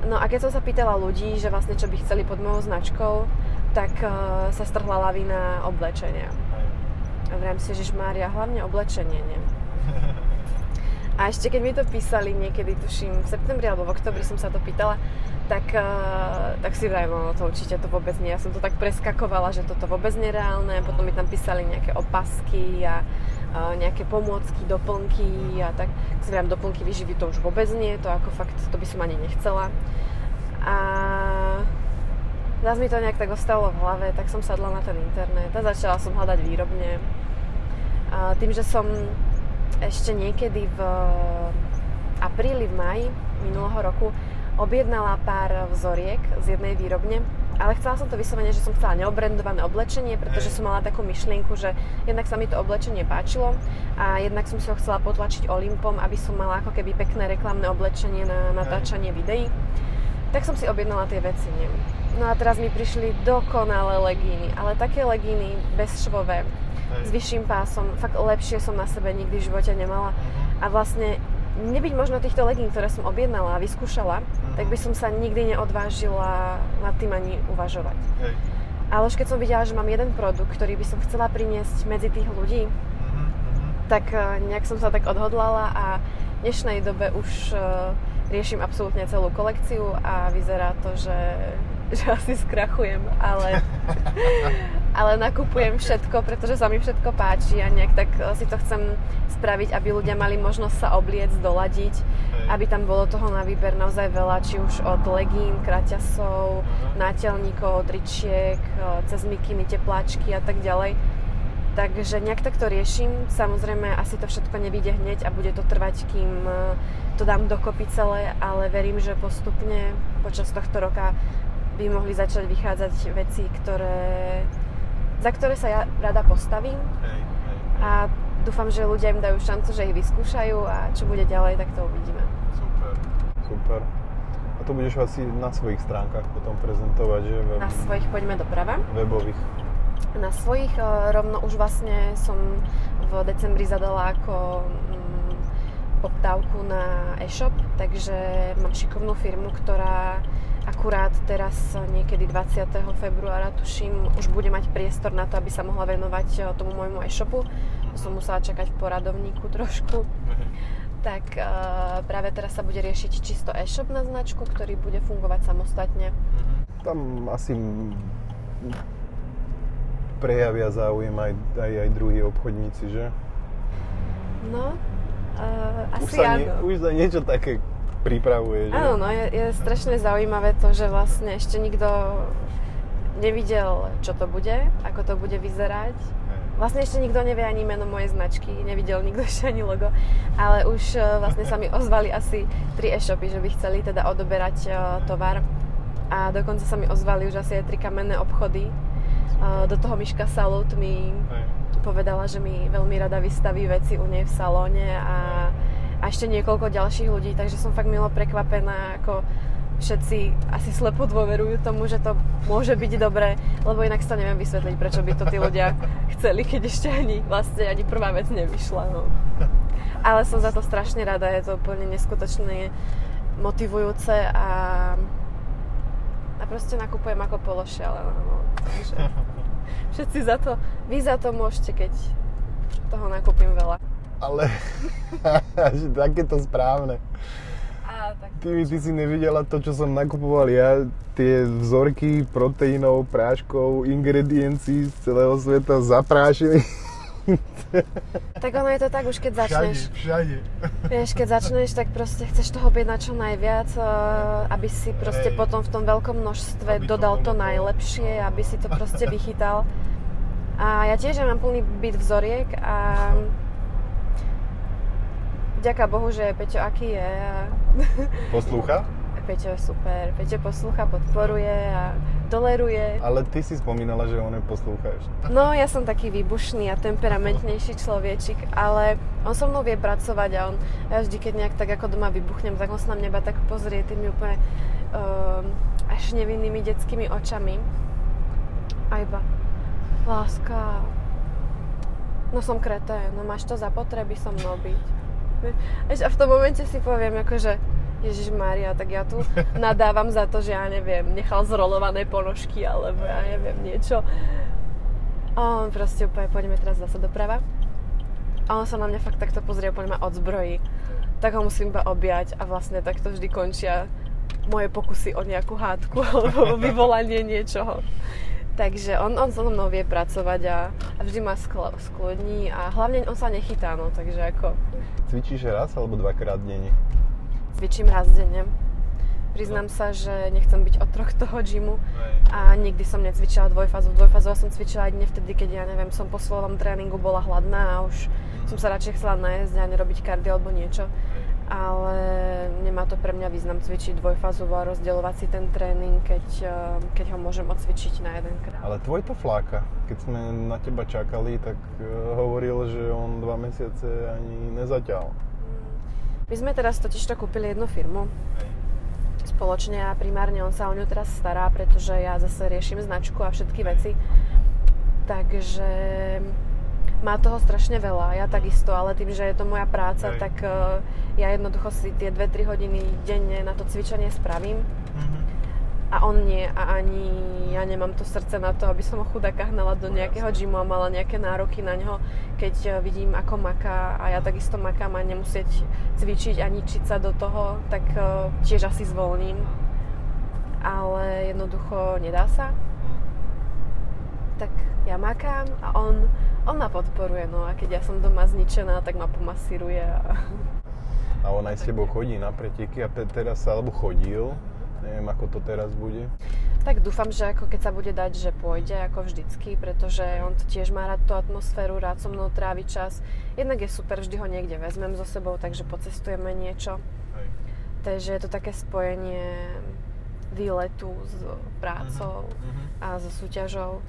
[0.08, 3.28] No a keď som sa pýtala ľudí, že vlastne čo by chceli pod mojou značkou,
[3.76, 6.32] tak uh, sa strhla lavina oblečenia.
[7.28, 9.40] A vrám si, že Mária, hlavne oblečenie, nie?
[11.18, 14.54] A ešte keď mi to písali niekedy, tuším, v septembri alebo v oktobri som sa
[14.54, 15.02] to pýtala,
[15.48, 18.36] tak, uh, tak si vrajím, no to určite to vôbec nie.
[18.36, 20.84] Ja som to tak preskakovala, že toto vôbec nereálne.
[20.84, 23.02] Potom mi tam písali nejaké opasky a
[23.56, 25.90] nejaké pomôcky, doplnky a tak.
[26.22, 29.16] Si vrám, doplnky vyživy to už vôbec nie, to ako fakt, to by som ani
[29.18, 29.72] nechcela.
[30.62, 30.78] A
[32.62, 35.62] zase mi to nejak tak ostalo v hlave, tak som sadla na ten internet a
[35.74, 37.00] začala som hľadať výrobne.
[38.12, 38.86] A tým, že som
[39.80, 40.80] ešte niekedy v
[42.20, 43.06] apríli, v maji
[43.46, 44.08] minulého roku
[44.58, 47.22] objednala pár vzoriek z jednej výrobne
[47.58, 51.58] ale chcela som to vyslovene, že som chcela neobrendované oblečenie, pretože som mala takú myšlienku,
[51.58, 51.74] že
[52.06, 53.58] jednak sa mi to oblečenie páčilo
[53.98, 57.66] a jednak som si ho chcela potlačiť Olympom, aby som mala ako keby pekné reklamné
[57.66, 59.50] oblečenie na natáčanie videí.
[60.30, 61.66] Tak som si objednala tie veci, nie?
[62.22, 66.46] No a teraz mi prišli dokonalé legíny, ale také legíny bezšvové,
[66.88, 70.14] s vyšším pásom, fakt lepšie som na sebe nikdy v živote nemala.
[70.14, 70.22] Mhm.
[70.62, 71.10] A vlastne
[71.58, 74.56] nebyť možno týchto legín, ktoré som objednala a vyskúšala, mm-hmm.
[74.56, 77.98] tak by som sa nikdy neodvážila nad tým ani uvažovať.
[78.22, 78.34] Hej.
[78.88, 82.08] Ale už keď som videla, že mám jeden produkt, ktorý by som chcela priniesť medzi
[82.08, 83.28] tých ľudí, mm-hmm.
[83.92, 85.86] tak uh, nejak som sa tak odhodlala a
[86.40, 87.92] v dnešnej dobe už uh,
[88.32, 91.18] riešim absolútne celú kolekciu a vyzerá to, že
[91.98, 93.64] že asi skrachujem, ale,
[94.98, 98.98] ale nakupujem všetko, pretože sa mi všetko páči a nejak tak eh, si to chcem
[99.38, 101.94] spraviť, aby ľudia mali možnosť sa obliec, doladiť,
[102.50, 106.66] aby tam bolo toho na výber naozaj veľa, či už od legín, kraťasov,
[106.98, 110.98] nátelníkov, tričiek, eh, cez mikiny, tepláčky a tak ďalej.
[111.78, 113.30] Takže nejak tak to riešim.
[113.30, 116.74] Samozrejme, asi to všetko nevíde hneď a bude to trvať, kým eh,
[117.22, 119.94] to dám dokopy celé, ale verím, že postupne
[120.26, 121.14] počas tohto roka
[121.78, 124.42] by mohli začať vychádzať veci, ktoré,
[125.22, 126.78] za ktoré sa ja rada postavím.
[127.02, 127.58] Hej, hej.
[127.82, 127.90] A
[128.48, 131.84] dúfam, že ľudia im dajú šancu, že ich vyskúšajú a čo bude ďalej, tak to
[131.84, 132.24] uvidíme.
[132.56, 132.94] Super,
[133.44, 133.80] super.
[134.58, 137.38] A to budeš asi na svojich stránkach potom prezentovať, že?
[137.44, 137.60] Web...
[137.62, 138.80] Na svojich, poďme doprava.
[138.96, 139.40] Webových.
[140.18, 142.38] Na svojich e, rovno už vlastne som
[143.12, 145.32] v decembri zadala ako mm,
[146.02, 148.16] poptávku na e-shop, takže
[148.62, 150.22] mám šikovnú firmu, ktorá
[150.68, 151.56] akurát teraz
[151.96, 152.68] niekedy 20.
[153.00, 157.00] februára, tuším, už bude mať priestor na to, aby sa mohla venovať eh, tomu môjmu
[157.08, 157.48] e-shopu.
[157.96, 160.04] Som musela čakať v poradovníku trošku.
[160.04, 160.48] Mhm.
[160.98, 166.12] Tak uh, práve teraz sa bude riešiť čisto e-shop na značku, ktorý bude fungovať samostatne.
[166.12, 166.56] Mhm.
[166.84, 167.00] Tam
[167.32, 167.54] asi
[170.20, 173.06] prejavia záujem aj, aj, aj druhí obchodníci, že?
[174.52, 174.74] No,
[175.38, 176.40] uh, asi už sa áno.
[176.42, 177.62] Nie, už sa niečo také
[178.04, 178.70] pripravuje.
[178.70, 178.74] Že?
[178.74, 181.88] Áno, no je, je strašne zaujímavé to, že vlastne ešte nikto
[183.18, 185.98] nevidel, čo to bude, ako to bude vyzerať.
[186.58, 189.94] Vlastne ešte nikto nevie ani meno mojej značky, nevidel nikto ešte ani logo,
[190.38, 194.58] ale už e, vlastne sa mi ozvali asi tri e-shopy, že by chceli teda odoberať
[194.70, 195.46] uh, tovar
[196.08, 198.70] a dokonca sa mi ozvali už asi aj tri kamenné obchody.
[199.38, 201.14] Uh, do toho Miška Salut mi
[201.86, 205.18] povedala, že mi veľmi rada vystaví veci u nej v salóne a
[205.98, 209.26] a ešte niekoľko ďalších ľudí, takže som fakt milo prekvapená, ako
[209.78, 212.18] všetci asi slepo dôverujú tomu, že to
[212.50, 215.78] môže byť dobré, lebo inak sa neviem vysvetliť, prečo by to tí ľudia
[216.18, 218.84] chceli, keď ešte ani vlastne ani prvá vec nevyšla.
[218.90, 219.06] No.
[220.02, 222.74] Ale som za to strašne rada, je to úplne neskutočne
[223.38, 224.50] motivujúce a,
[226.42, 228.14] a proste nakupujem ako pološialená.
[228.26, 228.38] No.
[228.66, 228.96] Takže
[229.94, 230.58] všetci za to,
[230.90, 231.94] vy za to môžete, keď
[232.90, 233.78] toho nakúpim veľa
[234.22, 234.50] ale
[235.80, 237.02] že takéto správne.
[238.40, 240.86] Ty, ty si nevidela to, čo som nakupoval ja,
[241.18, 246.62] tie vzorky proteínov, práškov, ingrediencií z celého sveta zaprášili.
[248.44, 249.92] tak ono je to tak už keď začneš.
[249.92, 250.38] Všade, všade.
[250.88, 253.84] Vieš, keď začneš, tak proste chceš toho na čo najviac, eh,
[254.54, 255.38] aby si proste Hej.
[255.38, 259.68] potom v tom veľkom množstve aby dodal to, to najlepšie, aby si to proste vychytal.
[260.58, 262.78] A ja tiež ja mám plný byt vzoriek a
[265.62, 267.10] Ďaká Bohu, že Peťo aký je.
[268.36, 268.86] Poslúcha?
[269.28, 270.16] Peťo je super.
[270.16, 271.92] Peťo poslúcha, podporuje a
[272.32, 273.04] toleruje.
[273.04, 274.42] Ale ty si spomínala, že on je.
[275.28, 278.96] No, ja som taký výbušný a temperamentnejší človečik, ale
[279.28, 280.56] on so mnou vie pracovať a on,
[280.88, 283.84] ja vždy, keď nejak tak ako doma vybuchnem, tak on sa na mňa tak pozrie
[283.84, 284.40] tými úplne
[284.96, 285.44] uh,
[285.92, 287.60] až nevinnými detskými očami.
[288.88, 289.20] A iba,
[290.08, 290.88] láska,
[292.32, 294.98] no som kretén, no máš to za potreby so mnou byť.
[295.88, 297.58] A v tom momente si poviem, akože
[298.06, 299.22] Ježiš Mária, tak ja tu
[299.58, 304.06] nadávam za to, že ja neviem, nechal zrolované ponožky, alebo ja neviem, niečo.
[305.38, 307.42] A on proste úplne, poďme teraz zase doprava.
[308.48, 310.64] A on sa na mňa fakt takto pozrie, úplne ma odzbrojí.
[311.22, 313.86] Tak ho musím iba objať a vlastne takto vždy končia
[314.48, 317.84] moje pokusy o nejakú hádku alebo vyvolanie niečoho.
[318.58, 323.06] Takže on, on so mnou vie pracovať a, a vždy ma skl- sklodní a hlavne
[323.06, 324.58] on sa nechytá, no, takže ako...
[325.14, 326.74] Cvičíš raz alebo dvakrát denne?
[327.62, 328.50] Cvičím raz denne.
[329.38, 329.74] Priznám no.
[329.78, 331.78] sa, že nechcem byť otrok toho gymu
[332.34, 333.94] a nikdy som necvičila dvojfázu.
[333.94, 337.78] Dvojfázu som cvičila aj dne vtedy, keď ja neviem, som po slovom tréningu bola hladná
[337.78, 338.10] a už
[338.50, 340.90] som sa radšej chcela najesť a nerobiť kardio alebo niečo.
[341.48, 341.98] Ale
[342.68, 346.52] nemá to pre mňa význam cvičiť dvojfázovo a rozdielovať si ten tréning, keď, eh,
[346.94, 348.60] keď ho môžem odcvičiť na jeden krát.
[348.60, 349.64] Ale tvoj to fláka.
[349.88, 350.20] Keď sme
[350.52, 351.88] na teba čakali, tak eh,
[352.20, 355.08] hovoril, že on dva mesiace ani nezaťal.
[356.28, 358.12] My sme teraz totiž to kúpili jednu firmu
[359.28, 363.32] spoločne a primárne on sa o ňu teraz stará, pretože ja zase riešim značku a
[363.32, 363.92] všetky veci.
[365.08, 365.70] Takže
[367.06, 370.18] má toho strašne veľa, ja takisto, ale tým, že je to moja práca, Hej.
[370.18, 370.82] tak uh,
[371.14, 374.66] ja jednoducho si tie 2-3 hodiny denne na to cvičenie spravím.
[374.66, 375.24] Mm-hmm.
[375.88, 377.08] A on nie, a ani
[377.56, 380.60] ja nemám to srdce na to, aby som ho chudáka hnala do no, nejakého gymu
[380.60, 382.02] a mala nejaké nároky na ňo,
[382.42, 385.48] keď uh, vidím, ako maká a ja takisto makám a nemusieť
[386.02, 389.38] cvičiť a ničiť sa do toho, tak uh, tiež asi zvolním.
[390.66, 392.50] Ale jednoducho nedá sa.
[392.50, 392.98] Mhm.
[394.42, 394.52] Tak
[394.90, 396.10] ja makám a on
[396.48, 399.84] on ma podporuje, no a keď ja som doma zničená, tak ma pomasíruje.
[399.84, 400.16] A,
[401.22, 404.32] a on aj s tebou chodí na preteky a teraz sa, alebo chodil,
[404.80, 406.08] neviem ako to teraz bude.
[406.64, 410.44] Tak dúfam, že ako keď sa bude dať, že pôjde ako vždycky, pretože on to
[410.48, 413.04] tiež má rád tú atmosféru, rád so mnou trávi čas.
[413.40, 416.80] Jednak je super, vždy ho niekde vezmem so sebou, takže pocestujeme niečo.
[417.16, 417.28] Hej.
[417.88, 419.48] Takže je to také spojenie
[420.36, 421.24] výletu s
[421.64, 422.84] prácou uh-huh.
[422.84, 423.80] a so súťažou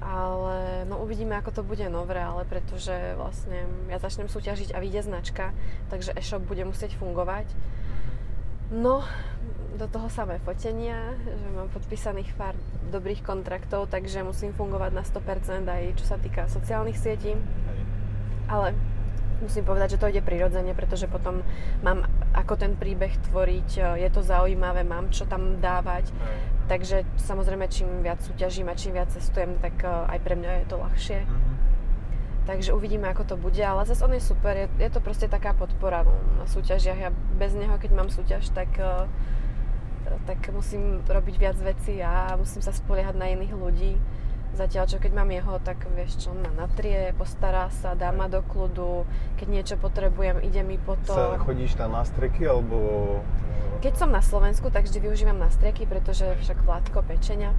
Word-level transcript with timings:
ale 0.00 0.84
no 0.84 1.00
uvidíme, 1.00 1.36
ako 1.36 1.60
to 1.60 1.62
bude 1.64 1.84
nové, 1.88 2.20
ale 2.20 2.44
pretože 2.44 3.16
vlastne 3.16 3.64
ja 3.88 3.96
začnem 3.96 4.28
súťažiť 4.28 4.76
a 4.76 4.82
vyjde 4.82 5.08
značka, 5.08 5.56
takže 5.88 6.12
e-shop 6.16 6.44
bude 6.44 6.64
musieť 6.68 6.96
fungovať. 7.00 7.48
No, 8.66 9.06
do 9.76 9.86
toho 9.86 10.08
samé 10.10 10.42
fotenia, 10.42 11.14
že 11.22 11.48
mám 11.54 11.68
podpísaných 11.70 12.34
pár 12.34 12.56
dobrých 12.90 13.22
kontraktov, 13.22 13.86
takže 13.92 14.26
musím 14.26 14.56
fungovať 14.56 14.90
na 14.90 15.04
100% 15.04 15.68
aj 15.68 15.82
čo 16.00 16.04
sa 16.08 16.16
týka 16.18 16.48
sociálnych 16.48 16.98
sietí. 16.98 17.36
Ale 18.50 18.74
musím 19.38 19.68
povedať, 19.68 19.96
že 19.96 20.00
to 20.00 20.08
ide 20.08 20.24
prirodzene, 20.24 20.72
pretože 20.72 21.06
potom 21.06 21.44
mám 21.84 22.08
ako 22.32 22.56
ten 22.56 22.72
príbeh 22.74 23.12
tvoriť, 23.30 24.00
je 24.00 24.08
to 24.10 24.24
zaujímavé, 24.24 24.82
mám 24.82 25.12
čo 25.12 25.28
tam 25.28 25.60
dávať. 25.60 26.10
Takže 26.66 27.06
samozrejme, 27.22 27.70
čím 27.70 28.02
viac 28.02 28.18
súťažím 28.26 28.66
a 28.66 28.74
čím 28.74 28.98
viac 28.98 29.10
cestujem, 29.14 29.54
tak 29.62 29.86
e, 29.86 29.86
aj 29.86 30.18
pre 30.18 30.34
mňa 30.34 30.50
je 30.62 30.66
to 30.66 30.76
ľahšie. 30.82 31.18
Mm-hmm. 31.22 31.54
Takže 32.46 32.74
uvidíme, 32.74 33.06
ako 33.10 33.22
to 33.26 33.36
bude, 33.38 33.58
ale 33.58 33.86
zase 33.86 34.02
on 34.02 34.14
je 34.14 34.22
super, 34.22 34.54
je, 34.54 34.66
je 34.78 34.90
to 34.90 35.02
proste 35.02 35.26
taká 35.30 35.54
podpora 35.54 36.02
no, 36.02 36.14
na 36.42 36.46
súťažiach. 36.46 36.98
Ja 36.98 37.10
bez 37.38 37.54
neho, 37.54 37.74
keď 37.78 37.90
mám 37.94 38.10
súťaž, 38.10 38.50
tak, 38.50 38.70
e, 38.82 39.06
tak 40.26 40.42
musím 40.50 41.06
robiť 41.06 41.34
viac 41.38 41.58
vecí 41.62 42.02
a 42.02 42.34
musím 42.34 42.62
sa 42.66 42.74
spoliehať 42.74 43.14
na 43.14 43.30
iných 43.30 43.54
ľudí. 43.54 43.94
Zatiaľ, 44.54 44.84
čo 44.86 44.96
keď 45.02 45.12
mám 45.12 45.28
jeho, 45.34 45.58
tak 45.60 45.82
vieš 45.92 46.22
čo, 46.22 46.30
ma 46.32 46.48
natrie, 46.54 47.12
postará 47.18 47.68
sa, 47.68 47.98
dá 47.98 48.14
ma 48.14 48.30
do 48.30 48.40
kľudu, 48.40 49.04
keď 49.36 49.46
niečo 49.50 49.74
potrebujem, 49.76 50.40
ide 50.40 50.62
mi 50.62 50.78
po 50.80 50.94
to. 51.02 51.12
Sa 51.12 51.36
chodíš 51.42 51.76
na 51.76 52.04
streky, 52.06 52.48
alebo 52.48 53.20
keď 53.84 53.92
som 54.00 54.08
na 54.08 54.24
Slovensku, 54.24 54.72
tak 54.72 54.88
vždy 54.88 55.04
využívam 55.04 55.36
nastrieky, 55.36 55.84
pretože 55.84 56.24
však 56.40 56.64
Vládko 56.64 57.04
pečenia 57.04 57.52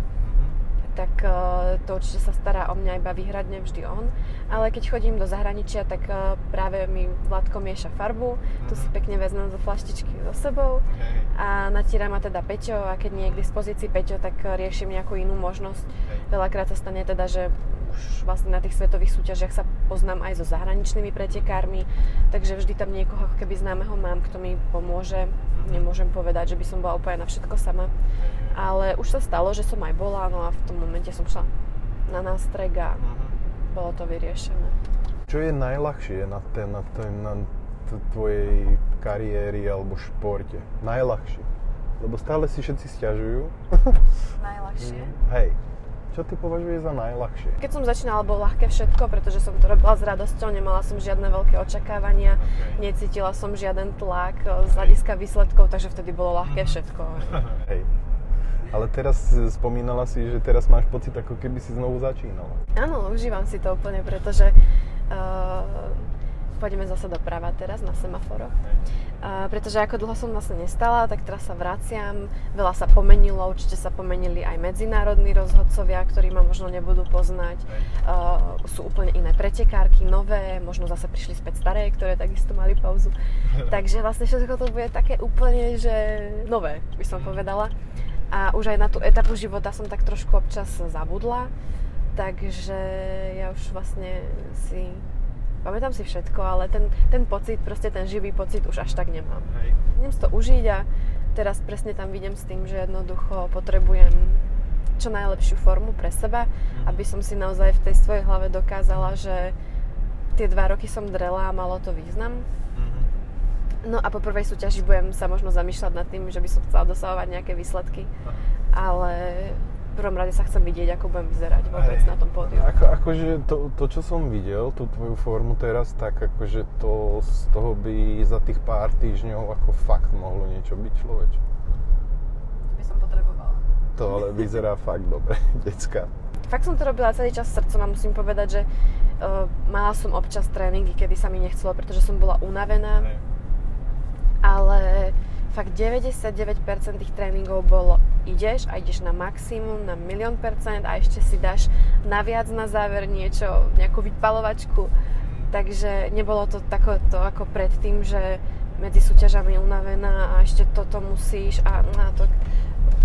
tak 0.97 1.13
uh, 1.21 1.77
to 1.85 2.01
určite 2.01 2.25
sa 2.25 2.33
stará 2.33 2.73
o 2.73 2.75
mňa 2.75 2.97
iba 2.97 3.13
výhradne 3.13 3.61
vždy 3.61 3.85
on. 3.85 4.09
Ale 4.49 4.73
keď 4.73 4.89
chodím 4.89 5.21
do 5.21 5.29
zahraničia, 5.29 5.85
tak 5.85 6.09
uh, 6.09 6.33
práve 6.49 6.89
mi 6.89 7.05
Vládko 7.29 7.61
mieša 7.61 7.93
farbu, 7.93 8.41
tu 8.65 8.73
si 8.73 8.89
pekne 8.89 9.21
vezmem 9.21 9.53
zo 9.53 9.61
flaštičky 9.61 10.09
so 10.25 10.33
sebou. 10.33 10.81
A 11.37 11.69
natíra 11.69 12.09
ma 12.09 12.17
teda 12.17 12.41
Peťo 12.41 12.89
a 12.89 12.97
keď 12.97 13.11
nie 13.13 13.25
je 13.29 13.33
k 13.37 13.41
dispozícii 13.45 13.93
Peťo, 13.93 14.17
tak 14.17 14.41
riešim 14.41 14.89
nejakú 14.89 15.13
inú 15.13 15.37
možnosť. 15.37 15.85
Veľakrát 16.33 16.73
sa 16.73 16.77
stane 16.79 17.05
teda, 17.05 17.29
že 17.29 17.53
už 17.97 18.29
vlastne 18.29 18.53
na 18.53 18.61
tých 18.61 18.77
svetových 18.77 19.09
súťažiach 19.17 19.53
sa 19.53 19.65
poznám 19.89 20.21
aj 20.21 20.37
so 20.37 20.45
zahraničnými 20.45 21.09
pretekármi, 21.09 21.89
takže 22.29 22.53
vždy 22.53 22.73
tam 22.77 22.93
niekoho 22.93 23.25
ako 23.25 23.35
keby 23.41 23.57
známeho 23.57 23.97
mám, 23.97 24.21
kto 24.21 24.37
mi 24.37 24.53
pomôže. 24.69 25.25
Nemôžem 25.67 26.07
povedať, 26.13 26.55
že 26.55 26.59
by 26.61 26.65
som 26.69 26.79
bola 26.79 26.95
úplne 26.95 27.25
na 27.25 27.27
všetko 27.27 27.57
sama. 27.57 27.89
Ale 28.53 28.95
už 28.95 29.17
sa 29.17 29.19
stalo, 29.19 29.51
že 29.51 29.65
som 29.65 29.81
aj 29.81 29.93
bola, 29.97 30.29
no 30.29 30.45
a 30.45 30.53
v 30.53 30.61
tom 30.69 30.77
momente 30.79 31.09
som 31.11 31.25
šla 31.25 31.43
na 32.13 32.21
nástreg 32.23 32.71
a 32.77 32.95
bolo 33.75 33.91
to 33.97 34.07
vyriešené. 34.07 34.69
Čo 35.27 35.43
je 35.43 35.51
najľahšie 35.51 36.23
na, 36.29 36.39
ten, 36.55 36.71
na, 36.71 36.81
ten, 36.95 37.11
na 37.19 37.33
tvojej 38.15 38.79
kariéry 39.03 39.67
alebo 39.67 39.99
športe? 39.99 40.55
Najľahšie? 40.87 41.43
Lebo 41.99 42.15
stále 42.15 42.45
si 42.47 42.61
všetci 42.61 42.87
stiažujú. 42.87 43.49
Najľahšie? 44.39 45.01
Hej. 45.35 45.49
Čo 46.17 46.25
ty 46.25 46.33
považuješ 46.33 46.81
za 46.81 46.93
najľahšie? 46.97 47.49
Keď 47.61 47.69
som 47.69 47.85
začínala, 47.85 48.25
bolo 48.25 48.41
ľahké 48.41 48.73
všetko, 48.73 49.05
pretože 49.05 49.37
som 49.37 49.53
to 49.61 49.69
robila 49.69 49.93
s 49.93 50.01
radosťou, 50.01 50.49
nemala 50.49 50.81
som 50.81 50.97
žiadne 50.97 51.29
veľké 51.29 51.61
očakávania, 51.61 52.41
okay. 52.41 52.89
necítila 52.89 53.37
som 53.37 53.53
žiaden 53.53 53.93
tlak 54.01 54.33
eh, 54.41 54.65
z 54.65 54.71
hľadiska 54.81 55.13
výsledkov, 55.13 55.69
takže 55.69 55.93
vtedy 55.93 56.17
bolo 56.17 56.41
ľahké 56.41 56.65
mhm. 56.65 56.69
všetko. 56.73 57.03
Hej. 57.69 57.81
Ale 58.73 58.85
teraz 58.89 59.29
spomínala 59.53 60.09
si, 60.09 60.25
že 60.25 60.41
teraz 60.41 60.65
máš 60.73 60.89
pocit, 60.89 61.13
ako 61.13 61.37
keby 61.37 61.61
si 61.61 61.77
znovu 61.77 62.01
začínala. 62.01 62.65
Áno, 62.73 63.13
užívam 63.13 63.45
si 63.45 63.61
to 63.61 63.77
úplne, 63.77 64.01
pretože 64.01 64.49
uh, 65.13 65.63
pôjdeme 66.57 66.89
zase 66.89 67.07
doprava 67.07 67.53
teraz 67.55 67.79
na 67.85 67.93
semaforoch. 67.95 68.51
Uh, 69.17 69.49
pretože 69.49 69.81
ako 69.81 69.97
dlho 69.97 70.13
som 70.13 70.29
vlastne 70.29 70.61
nestala, 70.61 71.09
tak 71.09 71.25
teraz 71.25 71.49
sa 71.49 71.57
vraciam. 71.57 72.29
Veľa 72.53 72.73
sa 72.77 72.85
pomenilo, 72.85 73.41
určite 73.49 73.73
sa 73.73 73.89
pomenili 73.89 74.45
aj 74.45 74.61
medzinárodní 74.61 75.33
rozhodcovia, 75.33 76.05
ktorí 76.05 76.29
ma 76.29 76.45
možno 76.45 76.69
nebudú 76.69 77.01
poznať. 77.09 77.57
Uh, 78.05 78.61
sú 78.69 78.85
úplne 78.85 79.13
iné 79.17 79.33
pretekárky, 79.33 80.05
nové, 80.05 80.61
možno 80.61 80.85
zase 80.85 81.09
prišli 81.09 81.33
späť 81.33 81.61
staré, 81.65 81.89
ktoré 81.89 82.13
takisto 82.13 82.53
mali 82.53 82.77
pauzu. 82.77 83.09
Takže 83.73 84.05
vlastne 84.05 84.29
všetko 84.29 84.53
to 84.57 84.65
bude 84.69 84.93
také 84.93 85.17
úplne, 85.17 85.81
že 85.81 85.93
nové, 86.45 86.85
by 86.97 87.05
som 87.05 87.17
povedala. 87.21 87.73
A 88.29 88.51
už 88.53 88.75
aj 88.75 88.77
na 88.77 88.87
tú 88.91 88.99
etapu 88.99 89.33
života 89.39 89.71
som 89.71 89.87
tak 89.87 90.03
trošku 90.03 90.35
občas 90.35 90.67
zabudla. 90.77 91.47
Takže 92.17 92.81
ja 93.37 93.53
už 93.53 93.61
vlastne 93.71 94.25
si 94.67 94.89
pamätám 95.61 95.93
si 95.93 96.03
všetko, 96.05 96.39
ale 96.41 96.69
ten, 96.69 96.89
ten 97.09 97.23
pocit, 97.25 97.57
proste 97.61 97.89
ten 97.89 98.05
živý 98.05 98.33
pocit 98.33 98.65
už 98.65 98.83
až 98.83 98.93
tak 98.93 99.09
nemám. 99.09 99.41
Hej. 99.61 99.73
Idem 100.01 100.11
si 100.11 100.19
to 100.21 100.29
užiť 100.29 100.65
a 100.69 100.77
teraz 101.37 101.61
presne 101.61 101.93
tam 101.93 102.09
vidím 102.09 102.33
s 102.33 102.45
tým, 102.45 102.65
že 102.65 102.85
jednoducho 102.85 103.49
potrebujem 103.53 104.13
čo 104.97 105.13
najlepšiu 105.13 105.61
formu 105.61 105.93
pre 105.93 106.09
seba, 106.09 106.49
mm. 106.49 106.89
aby 106.89 107.03
som 107.05 107.21
si 107.21 107.37
naozaj 107.37 107.77
v 107.77 107.83
tej 107.89 107.95
svojej 108.01 108.23
hlave 108.25 108.49
dokázala, 108.49 109.13
že 109.13 109.53
tie 110.37 110.49
dva 110.49 110.73
roky 110.73 110.89
som 110.89 111.05
drela 111.05 111.49
a 111.49 111.55
malo 111.55 111.77
to 111.81 111.93
význam. 111.93 112.41
Mm-hmm. 112.77 113.03
No 113.93 113.97
a 114.01 114.07
po 114.09 114.17
prvej 114.17 114.45
súťaži 114.49 114.81
budem 114.81 115.13
sa 115.13 115.29
možno 115.29 115.53
zamýšľať 115.53 115.93
nad 115.93 116.07
tým, 116.09 116.29
že 116.33 116.41
by 116.41 116.49
som 116.49 116.61
chcela 116.65 116.89
dosahovať 116.89 117.27
nejaké 117.29 117.53
výsledky. 117.53 118.09
Ale 118.73 119.13
prvom 119.97 120.13
rade 120.13 120.29
sa 120.29 120.45
chcem 120.45 120.61
vidieť, 120.61 120.93
ako 120.93 121.09
budem 121.09 121.27
vyzerať 121.33 121.63
vôbec 121.73 121.97
Aj, 121.97 122.07
na 122.07 122.15
tom 122.21 122.29
pódiu. 122.29 122.61
Ako, 122.61 122.83
akože 123.01 123.27
to, 123.49 123.55
to, 123.73 123.85
čo 123.89 124.01
som 124.05 124.29
videl, 124.29 124.69
tú 124.77 124.85
tvoju 124.93 125.17
formu 125.17 125.57
teraz, 125.57 125.97
tak 125.97 126.21
akože 126.21 126.69
to 126.77 127.25
z 127.25 127.49
toho 127.49 127.73
by 127.73 128.21
za 128.21 128.37
tých 128.45 128.61
pár 128.61 128.93
týždňov 129.01 129.57
ako 129.57 129.69
fakt 129.89 130.13
mohlo 130.13 130.45
niečo 130.53 130.77
byť 130.77 130.93
človeč. 131.01 131.33
By 132.77 132.83
som 132.85 132.97
potrebovala. 133.01 133.57
To 133.97 134.03
ale 134.05 134.27
vyzerá 134.37 134.77
fakt 134.87 135.09
dobre, 135.09 135.33
decka. 135.65 136.05
Fakt 136.47 136.63
som 136.63 136.77
to 136.77 136.85
robila 136.85 137.11
celý 137.11 137.33
čas 137.33 137.49
srdcom 137.49 137.81
a 137.83 137.91
musím 137.91 138.13
povedať, 138.13 138.47
že 138.47 138.61
uh, 138.63 139.49
mala 139.67 139.91
som 139.97 140.13
občas 140.13 140.47
tréningy, 140.53 140.93
kedy 140.93 141.17
sa 141.17 141.27
mi 141.27 141.43
nechcelo, 141.43 141.73
pretože 141.73 142.05
som 142.05 142.21
bola 142.21 142.39
unavená. 142.39 143.03
Aj. 143.03 143.17
Ale 144.37 144.79
fakt 145.57 145.73
99% 145.73 147.01
tých 147.01 147.11
tréningov 147.17 147.65
bolo 147.65 147.97
ideš 148.29 148.69
a 148.69 148.77
ideš 148.77 149.01
na 149.01 149.09
maximum, 149.09 149.89
na 149.89 149.97
milión 149.97 150.37
percent 150.37 150.85
a 150.85 151.01
ešte 151.01 151.17
si 151.25 151.41
dáš 151.41 151.65
naviac 152.05 152.45
na 152.53 152.69
záver 152.69 153.09
niečo, 153.09 153.65
nejakú 153.73 154.05
vypalovačku. 154.05 154.85
Takže 155.49 156.13
nebolo 156.13 156.45
to 156.45 156.61
takoto 156.69 157.17
ako 157.17 157.49
predtým, 157.49 158.05
že 158.05 158.37
medzi 158.77 159.01
súťažami 159.01 159.57
unavená 159.57 160.37
a 160.37 160.45
ešte 160.45 160.69
toto 160.77 161.01
musíš 161.01 161.57
a, 161.65 161.81
a 161.81 162.13
to, 162.13 162.29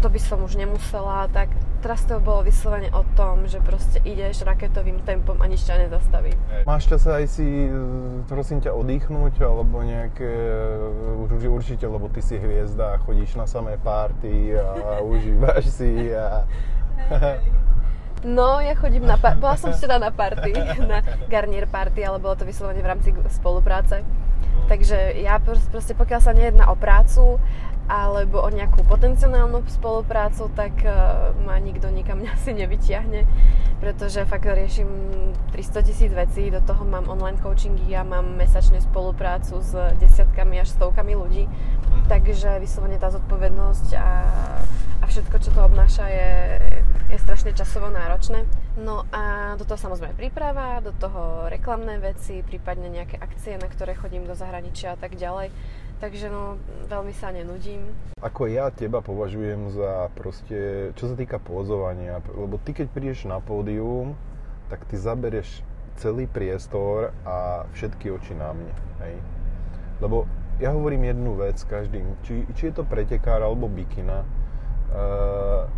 to 0.03 0.09
by 0.11 0.19
som 0.19 0.43
už 0.43 0.59
nemusela, 0.59 1.31
tak 1.31 1.49
teraz 1.83 2.07
to 2.07 2.23
bolo 2.23 2.47
vyslovene 2.47 2.91
o 2.95 3.03
tom, 3.19 3.47
že 3.51 3.59
proste 3.59 3.99
ideš 4.07 4.47
raketovým 4.47 5.03
tempom 5.03 5.39
a 5.43 5.47
nič 5.51 5.67
ťa 5.67 5.87
nezastaví. 5.87 6.35
Máš 6.67 6.87
čas 6.91 7.03
aj 7.07 7.27
si, 7.27 7.71
prosím 8.31 8.63
ťa, 8.63 8.71
oddychnúť, 8.75 9.43
alebo 9.43 9.83
nejaké, 9.83 10.31
určite, 11.51 11.87
lebo 11.87 12.07
ty 12.11 12.23
si 12.23 12.39
hviezda, 12.39 13.03
chodíš 13.03 13.35
na 13.35 13.47
samé 13.51 13.79
párty 13.83 14.55
a 14.55 15.03
užívaš 15.13 15.71
si 15.71 16.15
a... 16.15 16.47
No, 18.23 18.63
ja 18.63 18.79
chodím 18.79 19.03
na... 19.03 19.19
Par- 19.19 19.35
bola 19.35 19.59
som 19.59 19.75
včera 19.75 19.99
na 19.99 20.15
party, 20.15 20.55
na 20.91 21.03
Garnier 21.27 21.67
party, 21.67 22.07
ale 22.07 22.23
bolo 22.23 22.39
to 22.39 22.47
vyslovene 22.47 22.79
v 22.79 22.91
rámci 22.91 23.11
spolupráce. 23.35 24.07
Takže 24.71 25.19
ja 25.19 25.43
proste, 25.43 25.93
pokiaľ 25.99 26.21
sa 26.23 26.31
nejedná 26.31 26.71
o 26.71 26.79
prácu 26.79 27.43
alebo 27.91 28.43
o 28.43 28.49
nejakú 28.51 28.87
potenciálnu 28.87 29.67
spoluprácu, 29.67 30.47
tak 30.55 30.75
uh, 30.87 31.35
ma 31.43 31.59
nikto 31.59 31.91
nikam 31.91 32.23
asi 32.35 32.55
nevyťahne, 32.55 33.27
pretože 33.83 34.23
fakt 34.29 34.47
riešim 34.47 34.89
300 35.51 35.89
tisíc 35.89 36.11
vecí, 36.15 36.51
do 36.51 36.63
toho 36.63 36.87
mám 36.87 37.11
online 37.11 37.39
coachingy 37.43 37.95
a 37.99 38.07
mám 38.07 38.39
mesačne 38.39 38.79
spoluprácu 38.79 39.59
s 39.59 39.75
desiatkami 39.99 40.63
až 40.63 40.71
stovkami 40.75 41.13
ľudí, 41.19 41.45
mhm. 41.47 42.07
takže 42.07 42.63
vyslovene 42.63 42.99
tá 43.03 43.11
zodpovednosť 43.11 43.89
a, 43.99 44.11
a 45.03 45.05
všetko, 45.11 45.37
čo 45.43 45.51
to 45.51 45.61
obnáša 45.67 46.07
je, 46.09 46.31
je 47.11 47.19
strašne 47.19 47.51
časovo 47.53 47.91
náročné. 47.91 48.47
No 48.79 49.05
a 49.13 49.53
do 49.61 49.69
toho 49.69 49.77
samozrejme 49.77 50.17
príprava, 50.17 50.81
do 50.81 50.97
toho 50.97 51.51
reklamné 51.53 52.01
veci, 52.01 52.41
prípadne 52.41 52.89
nejaké 52.89 53.21
akcie, 53.21 53.61
na 53.61 53.69
ktoré 53.69 53.93
chodím 53.93 54.25
do 54.25 54.33
zahraničia 54.33 54.95
a 54.95 54.99
tak 54.99 55.21
ďalej. 55.21 55.53
Takže 56.03 56.35
no, 56.35 56.59
veľmi 56.91 57.15
sa 57.15 57.31
nenudím. 57.31 57.87
Ako 58.19 58.51
ja 58.51 58.75
teba 58.75 58.99
považujem 58.99 59.71
za 59.71 60.11
proste, 60.19 60.91
čo 60.99 61.07
sa 61.07 61.15
týka 61.15 61.39
pózovania, 61.39 62.19
lebo 62.35 62.59
ty 62.59 62.75
keď 62.75 62.91
prídeš 62.91 63.31
na 63.31 63.39
pódium, 63.39 64.19
tak 64.67 64.83
ty 64.91 64.99
zabereš 64.99 65.63
celý 66.03 66.27
priestor 66.27 67.15
a 67.23 67.71
všetky 67.79 68.11
oči 68.11 68.35
na 68.35 68.51
mne. 68.51 68.75
Hej? 68.99 69.15
Lebo 70.03 70.27
ja 70.59 70.75
hovorím 70.75 71.07
jednu 71.07 71.39
vec 71.39 71.63
každým, 71.63 72.19
či, 72.27 72.51
či 72.59 72.75
je 72.75 72.75
to 72.75 72.83
pretekár 72.83 73.39
alebo 73.39 73.71
bikina, 73.71 74.27
uh, 74.27 75.71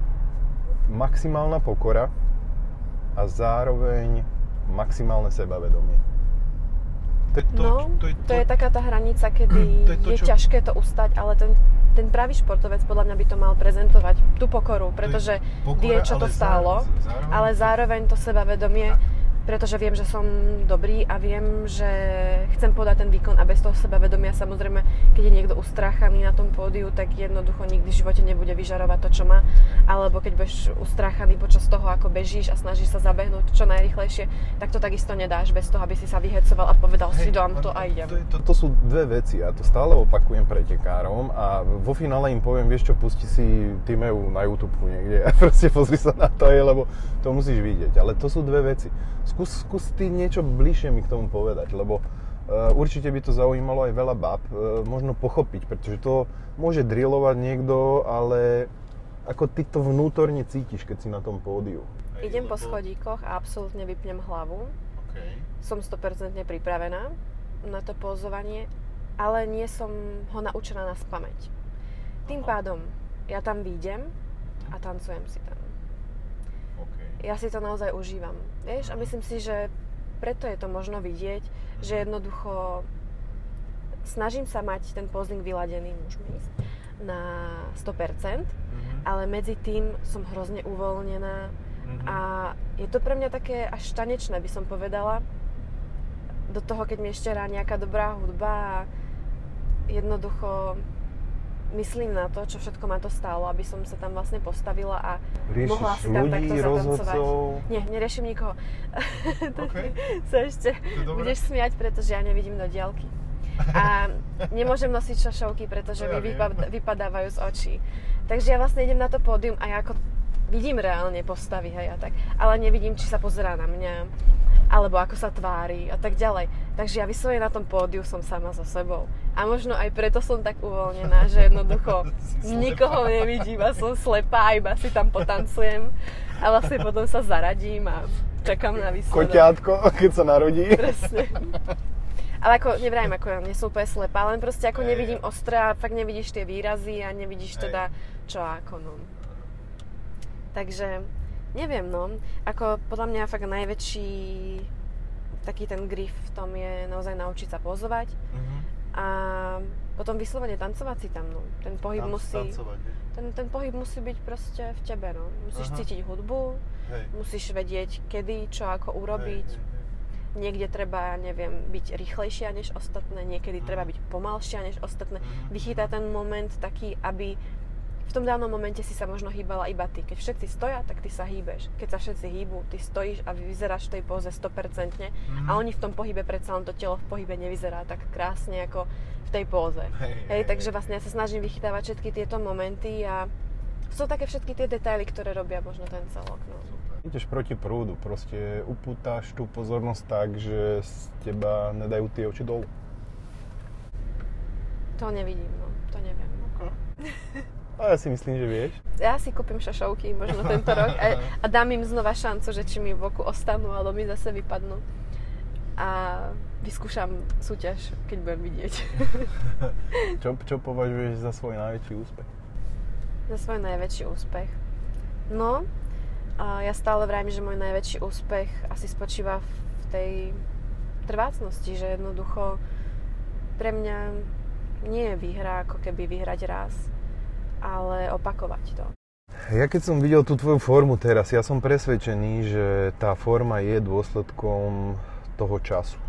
maximálna 0.89 1.61
pokora 1.61 2.09
a 3.13 3.29
zároveň 3.29 4.25
maximálne 4.73 5.29
sebavedomie 5.29 6.14
to, 7.35 7.41
to, 7.43 7.63
no, 7.63 7.91
to, 7.99 8.07
je 8.07 8.15
to, 8.15 8.25
to 8.31 8.33
je 8.39 8.45
taká 8.47 8.69
tá 8.71 8.81
hranica, 8.81 9.27
kedy 9.31 9.61
to 9.89 9.93
je, 9.93 9.99
to, 9.99 10.09
je 10.15 10.19
čo... 10.23 10.27
ťažké 10.31 10.59
to 10.63 10.73
ustať, 10.79 11.19
ale 11.19 11.35
ten, 11.35 11.51
ten 11.99 12.07
pravý 12.11 12.35
športovec 12.39 12.83
podľa 12.87 13.11
mňa 13.11 13.17
by 13.19 13.27
to 13.27 13.37
mal 13.39 13.53
prezentovať, 13.59 14.17
tú 14.39 14.47
pokoru, 14.47 14.95
pretože 14.95 15.43
pokora, 15.67 15.83
vie, 15.83 15.97
čo 16.07 16.19
to 16.19 16.31
stálo, 16.31 16.87
zároveň, 17.03 17.31
ale 17.35 17.49
zároveň 17.55 18.01
to 18.07 18.17
sebavedomie, 18.19 18.95
tak 18.95 19.14
pretože 19.45 19.77
viem, 19.77 19.93
že 19.93 20.09
som 20.09 20.25
dobrý 20.65 21.05
a 21.05 21.21
viem, 21.21 21.69
že 21.69 21.87
chcem 22.57 22.73
podať 22.73 23.05
ten 23.05 23.11
výkon 23.13 23.37
a 23.37 23.45
bez 23.45 23.61
toho 23.61 23.77
sebavedomia 23.77 24.33
samozrejme, 24.33 24.81
keď 25.13 25.23
je 25.23 25.33
niekto 25.33 25.55
ustráchaný 25.55 26.25
na 26.25 26.33
tom 26.33 26.49
pódiu, 26.49 26.89
tak 26.89 27.13
jednoducho 27.13 27.69
nikdy 27.69 27.89
v 27.93 27.99
živote 28.01 28.25
nebude 28.25 28.57
vyžarovať 28.57 28.99
to, 29.05 29.09
čo 29.21 29.25
má. 29.29 29.45
Alebo 29.85 30.25
keď 30.25 30.33
budeš 30.41 30.73
ustráchaný 30.81 31.37
počas 31.37 31.69
toho, 31.69 31.85
ako 31.85 32.09
bežíš 32.09 32.49
a 32.49 32.57
snažíš 32.57 32.97
sa 32.97 33.05
zabehnúť 33.05 33.53
čo 33.53 33.69
najrychlejšie, 33.69 34.25
tak 34.57 34.73
to 34.73 34.81
takisto 34.81 35.13
nedáš 35.13 35.53
bez 35.53 35.69
toho, 35.69 35.85
aby 35.85 35.93
si 35.93 36.09
sa 36.09 36.17
vyhecoval 36.25 36.73
a 36.73 36.75
povedal 36.75 37.13
Hej, 37.13 37.29
si 37.29 37.31
dám 37.31 37.61
to 37.61 37.69
a 37.69 37.85
idem. 37.85 38.09
To, 38.09 38.41
to, 38.41 38.49
to 38.49 38.53
sú 38.57 38.67
dve 38.89 39.21
veci 39.21 39.45
a 39.45 39.53
to 39.53 39.61
stále 39.61 39.93
opakujem 39.93 40.49
pretekárom 40.49 41.29
a 41.37 41.61
vo 41.61 41.93
finále 41.93 42.33
im 42.33 42.41
poviem, 42.41 42.65
vieš 42.65 42.89
čo, 42.89 42.95
pusti 42.97 43.29
si 43.29 43.45
Timeu 43.85 44.33
na 44.33 44.49
YouTube 44.49 44.73
niekde 44.89 45.29
a 45.29 45.31
proste 45.41 45.69
pozri 45.69 46.01
sa 46.01 46.17
na 46.17 46.33
to, 46.33 46.49
lebo 46.49 46.89
to 47.21 47.29
musíš 47.29 47.61
vidieť. 47.61 47.93
Ale 48.01 48.17
to 48.17 48.33
sú 48.33 48.41
dve 48.41 48.73
veci 48.73 48.89
skús, 49.35 49.67
skús 49.67 49.85
ty 49.99 50.07
niečo 50.07 50.47
bližšie 50.47 50.95
mi 50.95 51.03
k 51.03 51.11
tomu 51.11 51.27
povedať, 51.27 51.75
lebo 51.75 51.99
uh, 51.99 52.71
určite 52.79 53.11
by 53.11 53.19
to 53.19 53.35
zaujímalo 53.35 53.91
aj 53.91 53.93
veľa 53.99 54.15
bab, 54.15 54.43
uh, 54.55 54.87
možno 54.87 55.19
pochopiť, 55.19 55.67
pretože 55.67 55.99
to 55.99 56.31
môže 56.55 56.87
drillovať 56.87 57.35
niekto, 57.35 58.07
ale 58.07 58.71
ako 59.27 59.51
ty 59.51 59.67
to 59.67 59.83
vnútorne 59.83 60.47
cítiš, 60.47 60.87
keď 60.87 60.97
si 61.03 61.09
na 61.11 61.19
tom 61.19 61.43
pódiu. 61.43 61.83
Idem 62.23 62.47
po 62.47 62.55
schodíkoch 62.55 63.27
a 63.27 63.35
absolútne 63.35 63.83
vypnem 63.83 64.23
hlavu. 64.23 64.71
Okay. 65.11 65.35
Som 65.59 65.83
100% 65.83 66.39
pripravená 66.47 67.11
na 67.67 67.81
to 67.83 67.93
pózovanie, 67.99 68.71
ale 69.19 69.51
nie 69.51 69.67
som 69.67 69.91
ho 70.31 70.41
naučená 70.41 70.87
na 70.87 70.95
spameť. 70.95 71.51
Tým 72.31 72.47
pádom 72.47 72.79
ja 73.27 73.43
tam 73.43 73.67
výjdem 73.67 74.07
a 74.71 74.79
tancujem 74.79 75.25
si 75.27 75.41
tam 75.43 75.65
ja 77.25 77.41
si 77.41 77.49
to 77.49 77.59
naozaj 77.59 77.89
užívam. 77.97 78.37
Vieš, 78.65 78.91
a 78.93 78.99
myslím 78.99 79.21
si, 79.21 79.41
že 79.45 79.69
preto 80.25 80.49
je 80.49 80.57
to 80.57 80.69
možno 80.73 81.05
vidieť, 81.05 81.45
že 81.85 81.95
mhm. 81.97 82.01
jednoducho 82.09 82.85
snažím 84.05 84.45
sa 84.45 84.61
mať 84.61 84.93
ten 84.93 85.09
posing 85.09 85.41
vyladený, 85.41 85.97
môžeme 85.97 86.29
ísť, 86.37 86.53
na 87.03 87.21
100%, 87.81 88.45
mm-hmm. 88.45 88.99
ale 89.05 89.27
medzi 89.27 89.57
tým 89.59 89.97
som 90.07 90.23
hrozne 90.31 90.63
uvoľnená 90.63 91.51
mm-hmm. 91.51 91.99
a 92.07 92.19
je 92.79 92.87
to 92.89 93.03
pre 93.03 93.17
mňa 93.19 93.29
také 93.33 93.67
až 93.67 93.83
tanečné, 93.97 94.39
by 94.39 94.51
som 94.53 94.65
povedala. 94.69 95.25
Do 96.53 96.61
toho, 96.63 96.87
keď 96.87 96.99
mi 97.03 97.11
ešte 97.11 97.35
rá 97.35 97.51
nejaká 97.51 97.81
dobrá 97.81 98.15
hudba 98.15 98.53
a 98.53 98.77
jednoducho 99.91 100.79
myslím 101.75 102.15
na 102.15 102.31
to, 102.31 102.47
čo 102.47 102.63
všetko 102.63 102.85
ma 102.87 102.99
to 103.03 103.11
stálo, 103.11 103.51
aby 103.51 103.67
som 103.67 103.83
sa 103.83 103.99
tam 103.99 104.15
vlastne 104.15 104.39
postavila 104.39 104.99
a 104.99 105.13
Riešiš 105.53 105.71
mohla 105.71 105.95
si 105.99 106.07
tam 106.09 106.25
ľudí, 106.27 106.33
takto 106.33 106.55
zatancovať. 106.57 107.17
Nie, 107.71 107.83
neriešim 107.91 108.25
nikoho. 108.25 108.55
Okay. 109.65 109.91
sa 110.31 110.45
ešte 110.45 110.71
budeš 111.09 111.51
smiať, 111.51 111.75
pretože 111.75 112.15
ja 112.15 112.21
nevidím 112.23 112.55
do 112.55 112.67
diálky. 112.69 113.07
A 113.75 114.11
nemôžem 114.51 114.91
nosiť 114.91 115.31
šašovky, 115.31 115.71
pretože 115.71 116.07
mi 116.11 116.19
vypad- 116.21 116.71
vypadávajú 116.71 117.29
z 117.35 117.39
očí. 117.39 117.75
Takže 118.27 118.55
ja 118.55 118.59
vlastne 118.59 118.83
idem 118.83 118.99
na 118.99 119.07
to 119.07 119.23
pódium 119.23 119.55
a 119.63 119.69
ja 119.69 119.77
ako 119.85 119.95
vidím 120.55 120.79
reálne 120.79 121.19
postavy, 121.27 121.75
hej, 121.75 121.91
a 121.91 121.97
tak, 121.99 122.15
ale 122.39 122.63
nevidím, 122.63 122.95
či 122.95 123.11
sa 123.11 123.19
pozerá 123.19 123.59
na 123.59 123.67
mňa 123.67 123.95
alebo 124.71 124.97
ako 124.97 125.15
sa 125.19 125.29
tvári 125.29 125.93
a 125.93 125.99
tak 126.01 126.17
ďalej. 126.17 126.49
Takže 126.75 127.03
ja 127.03 127.07
vyslovene 127.07 127.47
na 127.47 127.53
tom 127.53 127.63
pódiu 127.69 128.03
som 128.03 128.25
sama 128.25 128.51
so 128.57 128.65
sebou. 128.65 129.07
A 129.37 129.47
možno 129.47 129.77
aj 129.77 129.93
preto 129.93 130.19
som 130.19 130.41
tak 130.41 130.59
uvoľnená, 130.59 131.31
že 131.31 131.47
jednoducho 131.47 132.09
nikoho 132.65 133.07
nevidím 133.07 133.61
a 133.63 133.77
som 133.77 133.95
slepá, 133.95 134.57
iba 134.57 134.75
si 134.79 134.89
tam 134.91 135.11
potancujem 135.11 135.91
a 136.43 136.45
vlastne 136.51 136.79
potom 136.81 137.05
sa 137.07 137.23
zaradím 137.23 137.87
a 137.87 138.09
čakám 138.43 138.75
na 138.79 138.91
výsledok. 138.91 139.15
Koťátko, 139.15 139.73
keď 139.95 140.11
sa 140.11 140.25
narodí. 140.27 140.65
Presne. 140.75 141.29
Ale 142.45 142.61
ako, 142.61 142.77
nevrajím, 142.77 143.17
ako 143.17 143.27
ja 143.31 143.39
nie 143.41 143.57
som 143.57 143.73
úplne 143.73 143.89
slepá, 143.89 144.29
len 144.29 144.37
proste 144.37 144.69
ako 144.69 144.85
nevidím 144.85 145.17
ostré 145.25 145.57
a 145.57 145.73
fakt 145.73 145.97
nevidíš 145.97 146.29
tie 146.35 146.45
výrazy 146.45 147.01
a 147.01 147.09
nevidíš 147.15 147.57
teda 147.57 147.89
čo 148.29 148.41
ako, 148.41 148.81
no. 148.85 148.93
Takže 150.55 151.03
Neviem, 151.55 151.87
no. 151.87 152.11
Ako 152.43 152.83
podľa 152.91 153.07
mňa 153.15 153.31
fakt 153.31 153.47
najväčší 153.47 154.11
taký 155.47 155.71
ten 155.71 155.87
grif 155.87 156.11
v 156.11 156.31
tom 156.35 156.51
je 156.57 156.91
naozaj 156.91 157.15
naučiť 157.15 157.49
sa 157.53 157.59
pozovať 157.61 158.09
uh-huh. 158.11 158.61
a 158.97 159.07
potom 159.95 160.17
vyslovene 160.17 160.57
tancovať 160.57 160.97
si 161.05 161.09
tam, 161.13 161.31
no. 161.31 161.45
Ten 161.61 161.79
pohyb 161.79 162.03
Tanc, 162.03 162.13
musí... 162.17 162.41
Tancovať, 162.49 162.79
ten, 163.15 163.27
ten 163.37 163.47
pohyb 163.53 163.77
musí 163.77 164.01
byť 164.03 164.19
proste 164.25 164.73
v 164.73 164.81
tebe, 164.83 165.15
no. 165.15 165.31
Musíš 165.47 165.69
uh-huh. 165.71 165.79
cítiť 165.79 166.01
hudbu, 166.03 166.43
hej. 166.91 167.05
musíš 167.15 167.45
vedieť, 167.55 168.03
kedy, 168.11 168.51
čo, 168.51 168.67
ako 168.73 168.97
urobiť. 168.99 169.49
Hej, 169.53 169.61
hej, 169.61 169.69
hej. 169.71 169.83
Niekde 170.35 170.67
treba, 170.67 171.15
neviem, 171.21 171.71
byť 171.71 171.95
rýchlejšia 171.95 172.51
než 172.51 172.75
ostatné, 172.75 173.23
niekedy 173.23 173.63
uh-huh. 173.63 173.69
treba 173.69 173.85
byť 173.87 174.01
pomalšia 174.11 174.65
než 174.65 174.81
ostatné. 174.81 175.21
Uh-huh. 175.21 175.55
Vychytať 175.55 175.93
ten 175.93 176.09
moment 176.09 176.51
taký, 176.59 176.99
aby 177.05 177.39
v 178.05 178.13
tom 178.13 178.25
danom 178.29 178.47
momente 178.47 178.85
si 178.85 178.93
sa 178.93 179.09
možno 179.09 179.33
hýbala 179.33 179.67
iba 179.73 179.89
ty. 179.89 180.05
Keď 180.05 180.19
všetci 180.21 180.47
stoja, 180.47 180.85
tak 180.85 181.01
ty 181.01 181.09
sa 181.09 181.25
hýbeš. 181.25 181.73
Keď 181.81 181.89
sa 181.89 181.99
všetci 181.99 182.27
hýbu, 182.29 182.69
ty 182.69 182.77
stojíš 182.77 183.25
a 183.25 183.33
vyzeráš 183.33 183.89
v 183.89 183.99
tej 183.99 184.03
póze 184.05 184.29
100% 184.31 185.01
mm. 185.01 185.47
a 185.49 185.51
oni 185.57 185.73
v 185.73 185.81
tom 185.81 185.93
pohybe 185.97 186.23
predsa 186.23 186.55
len 186.55 186.69
to 186.69 186.77
telo 186.77 187.01
v 187.01 187.07
pohybe 187.11 187.35
nevyzerá 187.35 187.89
tak 187.89 188.05
krásne 188.13 188.65
ako 188.69 188.87
v 189.25 189.31
tej 189.33 189.45
póze. 189.49 189.85
Hej, 189.99 190.15
hej, 190.31 190.43
takže 190.47 190.71
vlastne 190.71 191.01
ja 191.01 191.03
sa 191.03 191.11
snažím 191.11 191.43
vychytávať 191.43 191.93
všetky 191.93 192.11
tieto 192.13 192.37
momenty 192.39 193.03
a 193.03 193.27
sú 193.95 194.05
také 194.11 194.27
všetky 194.27 194.53
tie 194.59 194.67
detaily, 194.67 195.07
ktoré 195.07 195.33
robia 195.33 195.63
možno 195.65 195.87
ten 195.87 196.03
celok. 196.13 196.39
No. 196.51 196.59
Ideš 197.05 197.29
proti 197.29 197.53
prúdu, 197.53 198.01
proste 198.01 198.65
upútaš 198.65 199.37
tú 199.37 199.45
pozornosť 199.45 200.03
tak, 200.09 200.29
že 200.41 200.81
z 200.81 200.95
teba 201.21 201.71
nedajú 201.77 202.09
tie 202.17 202.25
oči 202.25 202.43
dolu. 202.43 202.65
To 204.99 205.13
nevidím, 205.13 205.51
no. 205.61 205.69
To 205.93 205.99
neviem. 206.01 206.31
Okay. 206.55 206.71
A 207.75 207.91
ja 207.91 207.97
si 207.99 208.07
myslím, 208.07 208.39
že 208.39 208.47
vieš. 208.47 208.73
Ja 209.03 209.19
si 209.19 209.35
kúpim 209.35 209.59
šašovky 209.59 210.15
možno 210.15 210.47
tento 210.47 210.71
rok 210.71 210.95
a, 210.95 211.19
a 211.43 211.47
dám 211.51 211.75
im 211.75 211.83
znova 211.83 212.15
šancu, 212.15 212.55
že 212.55 212.63
či 212.63 212.79
mi 212.79 212.95
v 212.95 213.03
boku 213.03 213.27
ostanú, 213.27 213.75
alebo 213.75 213.91
mi 213.91 214.07
zase 214.07 214.31
vypadnú. 214.31 214.79
a 215.75 215.89
vyskúšam 216.63 217.11
súťaž, 217.43 217.93
keď 218.07 218.19
budem 218.25 218.41
vidieť. 218.47 218.75
čo, 220.23 220.39
čo 220.47 220.57
považuješ 220.63 221.21
za 221.21 221.35
svoj 221.35 221.59
najväčší 221.59 221.95
úspech? 221.99 222.29
Za 223.29 223.39
svoj 223.43 223.59
najväčší 223.61 224.05
úspech? 224.07 224.51
No, 225.35 225.67
a 226.39 226.63
ja 226.63 226.73
stále 226.73 227.05
vravím, 227.05 227.35
že 227.35 227.45
môj 227.45 227.59
najväčší 227.59 227.99
úspech 228.01 228.49
asi 228.71 228.87
spočíva 228.87 229.43
v 229.43 229.83
tej 229.91 230.11
trvácnosti, 231.05 231.77
že 231.77 231.99
jednoducho 231.99 232.57
pre 233.61 233.71
mňa 233.71 233.99
nie 234.89 235.15
je 235.15 235.17
výhra 235.21 235.69
ako 235.69 235.81
keby 235.85 236.09
vyhrať 236.09 236.41
raz, 236.49 236.75
ale 237.65 238.13
opakovať 238.13 238.65
to. 238.77 238.87
Ja 239.53 239.69
keď 239.69 239.81
som 239.83 239.97
videl 240.01 240.25
tú 240.25 240.37
tvoju 240.41 240.57
formu 240.57 240.97
teraz, 240.97 241.33
ja 241.33 241.45
som 241.45 241.61
presvedčený, 241.61 242.33
že 242.49 242.67
tá 242.97 243.13
forma 243.13 243.61
je 243.61 243.77
dôsledkom 243.81 244.97
toho 245.37 245.57
času. 245.61 246.01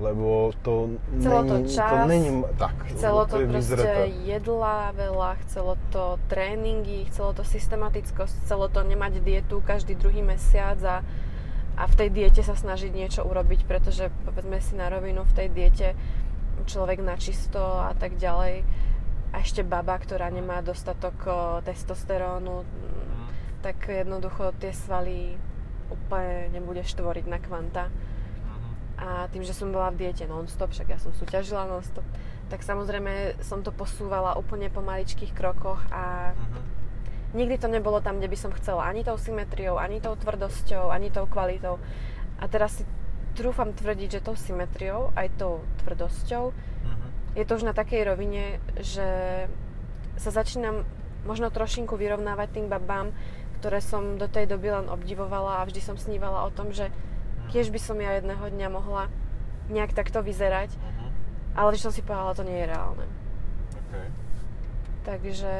Lebo 0.00 0.54
to 0.64 0.96
chcelo 1.18 1.42
není, 1.44 1.50
to 1.50 1.56
čas, 1.66 1.90
to 1.90 1.96
není, 2.08 2.30
tak, 2.56 2.76
chcelo 2.94 3.22
to, 3.26 3.36
to 3.36 3.52
proste 3.52 3.74
vyzretá. 3.74 4.06
jedla 4.24 4.78
veľa, 4.96 5.30
chcelo 5.44 5.72
to 5.92 6.16
tréningy, 6.30 7.04
chcelo 7.10 7.36
to 7.36 7.42
systematickosť, 7.44 8.46
chcelo 8.46 8.72
to 8.72 8.80
nemať 8.80 9.20
dietu 9.20 9.60
každý 9.60 9.98
druhý 9.98 10.24
mesiac 10.24 10.78
a, 10.86 10.96
a 11.76 11.84
v 11.84 11.94
tej 12.00 12.08
diete 12.16 12.40
sa 12.40 12.56
snažiť 12.56 12.96
niečo 12.96 13.26
urobiť, 13.26 13.68
pretože 13.68 14.08
povedzme 14.24 14.62
si 14.62 14.72
na 14.78 14.88
rovinu 14.88 15.26
v 15.26 15.32
tej 15.36 15.48
diete 15.52 15.88
človek 16.64 17.04
na 17.04 17.20
čisto 17.20 17.60
a 17.60 17.92
tak 17.92 18.16
ďalej 18.16 18.64
a 19.30 19.42
ešte 19.42 19.62
baba, 19.62 19.94
ktorá 19.94 20.26
nemá 20.26 20.58
dostatok 20.58 21.14
testosterónu, 21.62 22.66
mm. 22.66 23.26
tak 23.62 23.86
jednoducho 23.86 24.50
tie 24.58 24.74
svaly 24.74 25.38
úplne 25.90 26.50
nebudeš 26.54 26.94
tvoriť 26.98 27.26
na 27.26 27.38
kvanta. 27.42 27.90
Mhm. 27.90 28.70
A 29.02 29.08
tým, 29.30 29.42
že 29.42 29.54
som 29.54 29.74
bola 29.74 29.90
v 29.90 30.06
diete 30.06 30.26
non-stop, 30.26 30.70
však 30.70 30.88
ja 30.94 30.98
som 31.02 31.10
súťažila 31.14 31.66
non-stop, 31.66 32.06
tak 32.50 32.66
samozrejme 32.66 33.42
som 33.42 33.62
to 33.62 33.70
posúvala 33.70 34.34
úplne 34.34 34.70
po 34.70 34.82
maličkých 34.82 35.30
krokoch 35.30 35.78
a 35.94 36.34
uh-huh. 36.34 36.62
nikdy 37.30 37.54
to 37.62 37.70
nebolo 37.70 38.02
tam, 38.02 38.18
kde 38.18 38.26
by 38.26 38.34
som 38.34 38.50
chcela. 38.58 38.90
Ani 38.90 39.06
tou 39.06 39.14
symetriou, 39.14 39.78
ani 39.78 40.02
tou 40.02 40.18
tvrdosťou, 40.18 40.90
ani 40.90 41.14
tou 41.14 41.30
kvalitou. 41.30 41.78
A 42.42 42.50
teraz 42.50 42.82
si 42.82 42.84
trúfam 43.38 43.70
tvrdiť, 43.70 44.18
že 44.18 44.24
tou 44.26 44.34
symetriou, 44.34 45.14
aj 45.14 45.30
tou 45.38 45.62
tvrdosťou 45.86 46.50
je 47.34 47.44
to 47.46 47.56
už 47.58 47.64
na 47.66 47.74
takej 47.76 48.06
rovine, 48.06 48.58
že 48.80 49.06
sa 50.18 50.30
začínam 50.34 50.82
možno 51.24 51.52
trošinku 51.52 51.94
vyrovnávať 51.94 52.58
tým 52.58 52.66
babám, 52.66 53.14
ktoré 53.60 53.84
som 53.84 54.16
do 54.16 54.26
tej 54.26 54.48
doby 54.48 54.72
len 54.72 54.88
obdivovala 54.88 55.60
a 55.60 55.66
vždy 55.68 55.80
som 55.84 55.96
snívala 56.00 56.48
o 56.48 56.50
tom, 56.50 56.72
že 56.72 56.88
tiež 57.52 57.68
by 57.68 57.80
som 57.80 58.00
ja 58.00 58.16
jedného 58.16 58.40
dňa 58.40 58.68
mohla 58.72 59.12
nejak 59.68 59.92
takto 59.92 60.24
vyzerať, 60.24 60.74
uh-huh. 60.74 61.08
ale 61.54 61.76
vždy 61.76 61.82
som 61.82 61.92
si 61.94 62.02
povedala, 62.02 62.34
to 62.34 62.46
nie 62.46 62.56
je 62.56 62.70
reálne. 62.70 63.06
Okay. 63.76 64.06
Takže 65.04 65.52